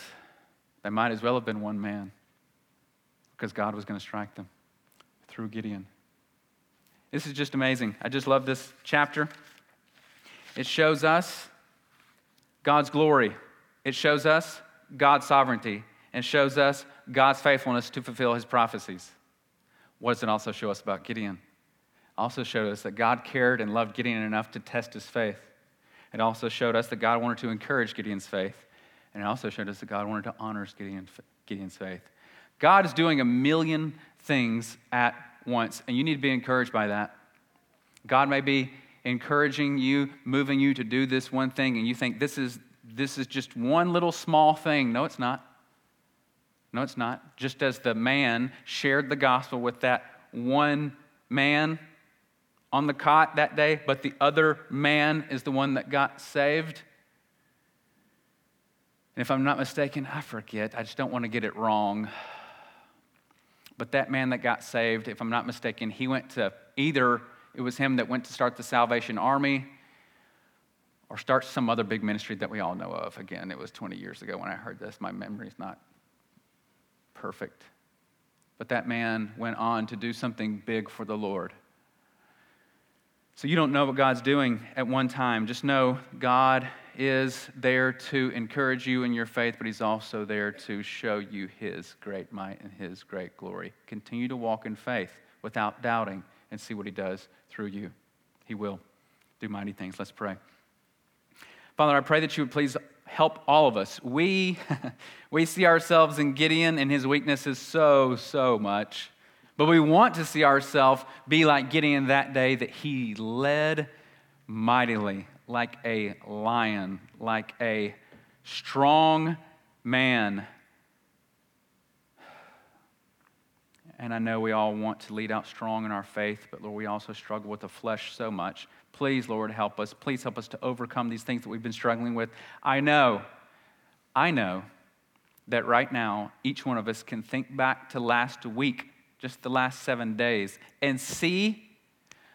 they 0.82 0.90
might 0.90 1.12
as 1.12 1.22
well 1.22 1.34
have 1.34 1.44
been 1.44 1.60
one 1.60 1.80
man, 1.80 2.12
because 3.36 3.52
God 3.52 3.74
was 3.74 3.84
going 3.84 3.98
to 3.98 4.04
strike 4.04 4.34
them 4.34 4.48
through 5.28 5.48
Gideon. 5.48 5.86
This 7.10 7.26
is 7.26 7.32
just 7.32 7.54
amazing. 7.54 7.94
I 8.00 8.08
just 8.08 8.26
love 8.26 8.46
this 8.46 8.72
chapter. 8.82 9.28
It 10.56 10.66
shows 10.66 11.04
us 11.04 11.48
God's 12.62 12.90
glory, 12.90 13.36
it 13.84 13.94
shows 13.94 14.24
us 14.24 14.60
God's 14.96 15.26
sovereignty, 15.26 15.84
and 16.12 16.24
shows 16.24 16.56
us 16.56 16.86
God's 17.10 17.40
faithfulness 17.40 17.90
to 17.90 18.02
fulfill 18.02 18.34
his 18.34 18.44
prophecies. 18.44 19.10
What 19.98 20.14
does 20.14 20.22
it 20.22 20.28
also 20.28 20.52
show 20.52 20.70
us 20.70 20.80
about 20.80 21.04
Gideon? 21.04 21.38
Also 22.16 22.44
showed 22.44 22.70
us 22.70 22.82
that 22.82 22.92
God 22.92 23.24
cared 23.24 23.60
and 23.60 23.74
loved 23.74 23.96
Gideon 23.96 24.22
enough 24.22 24.50
to 24.52 24.60
test 24.60 24.94
his 24.94 25.04
faith. 25.04 25.38
It 26.12 26.20
also 26.20 26.48
showed 26.48 26.76
us 26.76 26.86
that 26.88 26.96
God 26.96 27.20
wanted 27.20 27.38
to 27.38 27.48
encourage 27.48 27.94
Gideon's 27.94 28.26
faith. 28.26 28.54
And 29.12 29.22
it 29.22 29.26
also 29.26 29.50
showed 29.50 29.68
us 29.68 29.80
that 29.80 29.86
God 29.86 30.08
wanted 30.08 30.24
to 30.24 30.34
honor 30.38 30.66
Gideon's, 31.46 31.76
faith. 31.76 32.02
God 32.58 32.86
is 32.86 32.92
doing 32.92 33.20
a 33.20 33.24
million 33.24 33.94
things 34.20 34.76
at 34.92 35.14
once, 35.46 35.82
and 35.86 35.96
you 35.96 36.04
need 36.04 36.14
to 36.14 36.20
be 36.20 36.30
encouraged 36.30 36.72
by 36.72 36.88
that. 36.88 37.16
God 38.06 38.28
may 38.28 38.40
be 38.40 38.70
encouraging 39.04 39.78
you, 39.78 40.08
moving 40.24 40.58
you 40.60 40.74
to 40.74 40.84
do 40.84 41.06
this 41.06 41.30
one 41.30 41.50
thing, 41.50 41.76
and 41.78 41.86
you 41.86 41.94
think 41.94 42.18
this 42.18 42.38
is, 42.38 42.58
this 42.84 43.18
is 43.18 43.26
just 43.26 43.56
one 43.56 43.92
little 43.92 44.12
small 44.12 44.54
thing. 44.54 44.92
No, 44.92 45.04
it's 45.04 45.18
not. 45.18 45.44
No, 46.72 46.82
it's 46.82 46.96
not. 46.96 47.36
Just 47.36 47.62
as 47.62 47.78
the 47.78 47.94
man 47.94 48.52
shared 48.64 49.08
the 49.08 49.16
gospel 49.16 49.60
with 49.60 49.80
that 49.80 50.04
one 50.32 50.96
man 51.28 51.78
on 52.74 52.88
the 52.88 52.92
cot 52.92 53.36
that 53.36 53.54
day, 53.54 53.80
but 53.86 54.02
the 54.02 54.12
other 54.20 54.58
man 54.68 55.24
is 55.30 55.44
the 55.44 55.52
one 55.52 55.74
that 55.74 55.90
got 55.90 56.20
saved. 56.20 56.82
And 59.14 59.22
if 59.22 59.30
I'm 59.30 59.44
not 59.44 59.58
mistaken, 59.58 60.08
I 60.12 60.20
forget. 60.20 60.74
I 60.76 60.82
just 60.82 60.96
don't 60.96 61.12
want 61.12 61.22
to 61.22 61.28
get 61.28 61.44
it 61.44 61.54
wrong. 61.54 62.08
But 63.78 63.92
that 63.92 64.10
man 64.10 64.30
that 64.30 64.38
got 64.38 64.64
saved, 64.64 65.06
if 65.06 65.20
I'm 65.20 65.30
not 65.30 65.46
mistaken, 65.46 65.88
he 65.88 66.08
went 66.08 66.30
to 66.30 66.52
either 66.76 67.22
it 67.54 67.60
was 67.60 67.76
him 67.76 67.94
that 67.94 68.08
went 68.08 68.24
to 68.24 68.32
start 68.32 68.56
the 68.56 68.64
Salvation 68.64 69.18
Army 69.18 69.66
or 71.08 71.16
start 71.16 71.44
some 71.44 71.70
other 71.70 71.84
big 71.84 72.02
ministry 72.02 72.34
that 72.34 72.50
we 72.50 72.58
all 72.58 72.74
know 72.74 72.90
of. 72.90 73.16
Again, 73.18 73.52
it 73.52 73.58
was 73.58 73.70
20 73.70 73.94
years 73.94 74.20
ago 74.20 74.36
when 74.36 74.48
I 74.48 74.56
heard 74.56 74.80
this. 74.80 75.00
My 75.00 75.12
memory's 75.12 75.60
not 75.60 75.78
perfect. 77.14 77.62
But 78.58 78.68
that 78.70 78.88
man 78.88 79.32
went 79.38 79.58
on 79.58 79.86
to 79.86 79.94
do 79.94 80.12
something 80.12 80.60
big 80.66 80.90
for 80.90 81.04
the 81.04 81.16
Lord. 81.16 81.52
So 83.36 83.48
you 83.48 83.56
don't 83.56 83.72
know 83.72 83.84
what 83.84 83.96
God's 83.96 84.22
doing 84.22 84.60
at 84.76 84.86
one 84.86 85.08
time. 85.08 85.48
Just 85.48 85.64
know 85.64 85.98
God 86.20 86.68
is 86.96 87.48
there 87.56 87.92
to 87.92 88.30
encourage 88.32 88.86
you 88.86 89.02
in 89.02 89.12
your 89.12 89.26
faith, 89.26 89.56
but 89.58 89.66
He's 89.66 89.80
also 89.80 90.24
there 90.24 90.52
to 90.52 90.84
show 90.84 91.18
you 91.18 91.48
His 91.58 91.96
great 92.00 92.32
might 92.32 92.60
and 92.60 92.70
His 92.72 93.02
great 93.02 93.36
glory. 93.36 93.72
Continue 93.88 94.28
to 94.28 94.36
walk 94.36 94.66
in 94.66 94.76
faith 94.76 95.10
without 95.42 95.82
doubting 95.82 96.22
and 96.52 96.60
see 96.60 96.74
what 96.74 96.86
He 96.86 96.92
does 96.92 97.26
through 97.50 97.66
you. 97.66 97.90
He 98.44 98.54
will 98.54 98.78
do 99.40 99.48
mighty 99.48 99.72
things. 99.72 99.98
Let's 99.98 100.12
pray. 100.12 100.36
Father, 101.76 101.96
I 101.96 102.00
pray 102.02 102.20
that 102.20 102.36
you 102.36 102.44
would 102.44 102.52
please 102.52 102.76
help 103.04 103.40
all 103.48 103.66
of 103.66 103.76
us. 103.76 104.00
We, 104.00 104.58
we 105.32 105.44
see 105.44 105.66
ourselves 105.66 106.20
in 106.20 106.34
Gideon 106.34 106.78
and 106.78 106.88
his 106.88 107.04
weaknesses 107.04 107.58
so, 107.58 108.14
so 108.14 108.60
much. 108.60 109.10
But 109.56 109.66
we 109.66 109.78
want 109.80 110.14
to 110.14 110.24
see 110.24 110.44
ourselves 110.44 111.04
be 111.28 111.44
like 111.44 111.70
Gideon 111.70 112.08
that 112.08 112.34
day 112.34 112.56
that 112.56 112.70
he 112.70 113.14
led 113.14 113.88
mightily, 114.46 115.28
like 115.46 115.76
a 115.84 116.14
lion, 116.26 117.00
like 117.20 117.54
a 117.60 117.94
strong 118.42 119.36
man 119.84 120.46
And 123.98 124.12
I 124.12 124.18
know 124.18 124.40
we 124.40 124.52
all 124.52 124.74
want 124.74 125.00
to 125.00 125.14
lead 125.14 125.30
out 125.30 125.46
strong 125.46 125.84
in 125.84 125.90
our 125.90 126.02
faith, 126.02 126.46
but 126.50 126.62
Lord, 126.62 126.74
we 126.74 126.86
also 126.86 127.12
struggle 127.12 127.50
with 127.50 127.60
the 127.60 127.68
flesh 127.68 128.14
so 128.14 128.30
much. 128.30 128.68
Please, 128.92 129.28
Lord, 129.28 129.50
help 129.50 129.78
us. 129.78 129.94
Please 129.94 130.22
help 130.22 130.36
us 130.36 130.48
to 130.48 130.58
overcome 130.62 131.08
these 131.08 131.22
things 131.22 131.42
that 131.42 131.48
we've 131.48 131.62
been 131.62 131.72
struggling 131.72 132.14
with. 132.14 132.30
I 132.62 132.80
know, 132.80 133.22
I 134.14 134.30
know 134.30 134.64
that 135.48 135.66
right 135.66 135.90
now, 135.90 136.32
each 136.42 136.66
one 136.66 136.76
of 136.76 136.88
us 136.88 137.02
can 137.02 137.22
think 137.22 137.56
back 137.56 137.90
to 137.90 138.00
last 138.00 138.44
week, 138.44 138.90
just 139.24 139.40
the 139.40 139.48
last 139.48 139.84
seven 139.84 140.16
days, 140.16 140.58
and 140.82 141.00
see 141.00 141.66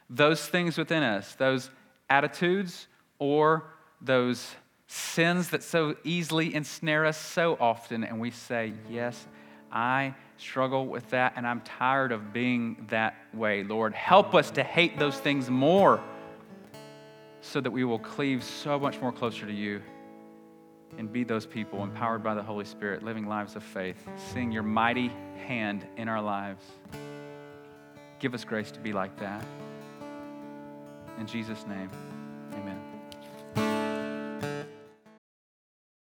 those 0.09 0.47
things 0.47 0.75
within 0.75 1.03
us, 1.03 1.35
those 1.35 1.69
attitudes 2.09 2.87
or 3.19 3.63
those 4.01 4.55
sins 4.87 5.51
that 5.51 5.61
so 5.61 5.95
easily 6.03 6.55
ensnare 6.55 7.05
us 7.05 7.15
so 7.15 7.55
often, 7.59 8.03
and 8.03 8.19
we 8.19 8.31
say, 8.31 8.73
Yes, 8.89 9.27
I 9.71 10.15
struggle 10.37 10.87
with 10.87 11.07
that, 11.11 11.33
and 11.35 11.45
I'm 11.45 11.61
tired 11.61 12.11
of 12.11 12.33
being 12.33 12.87
that 12.89 13.15
way. 13.35 13.63
Lord, 13.63 13.93
help 13.93 14.33
us 14.33 14.49
to 14.51 14.63
hate 14.63 14.97
those 14.97 15.19
things 15.19 15.47
more 15.47 16.01
so 17.41 17.61
that 17.61 17.69
we 17.69 17.83
will 17.83 17.99
cleave 17.99 18.43
so 18.43 18.79
much 18.79 18.99
more 18.99 19.11
closer 19.11 19.45
to 19.45 19.53
you 19.53 19.79
and 20.97 21.11
be 21.11 21.23
those 21.23 21.45
people 21.45 21.83
empowered 21.83 22.23
by 22.23 22.33
the 22.33 22.43
Holy 22.43 22.65
Spirit, 22.65 23.03
living 23.03 23.27
lives 23.27 23.55
of 23.55 23.63
faith, 23.63 23.97
seeing 24.33 24.51
your 24.51 24.63
mighty 24.63 25.11
hand 25.45 25.85
in 25.97 26.09
our 26.09 26.21
lives. 26.21 26.63
Give 28.19 28.33
us 28.33 28.43
grace 28.43 28.71
to 28.71 28.79
be 28.79 28.91
like 28.91 29.17
that. 29.19 29.45
In 31.19 31.27
Jesus' 31.27 31.65
name. 31.67 31.89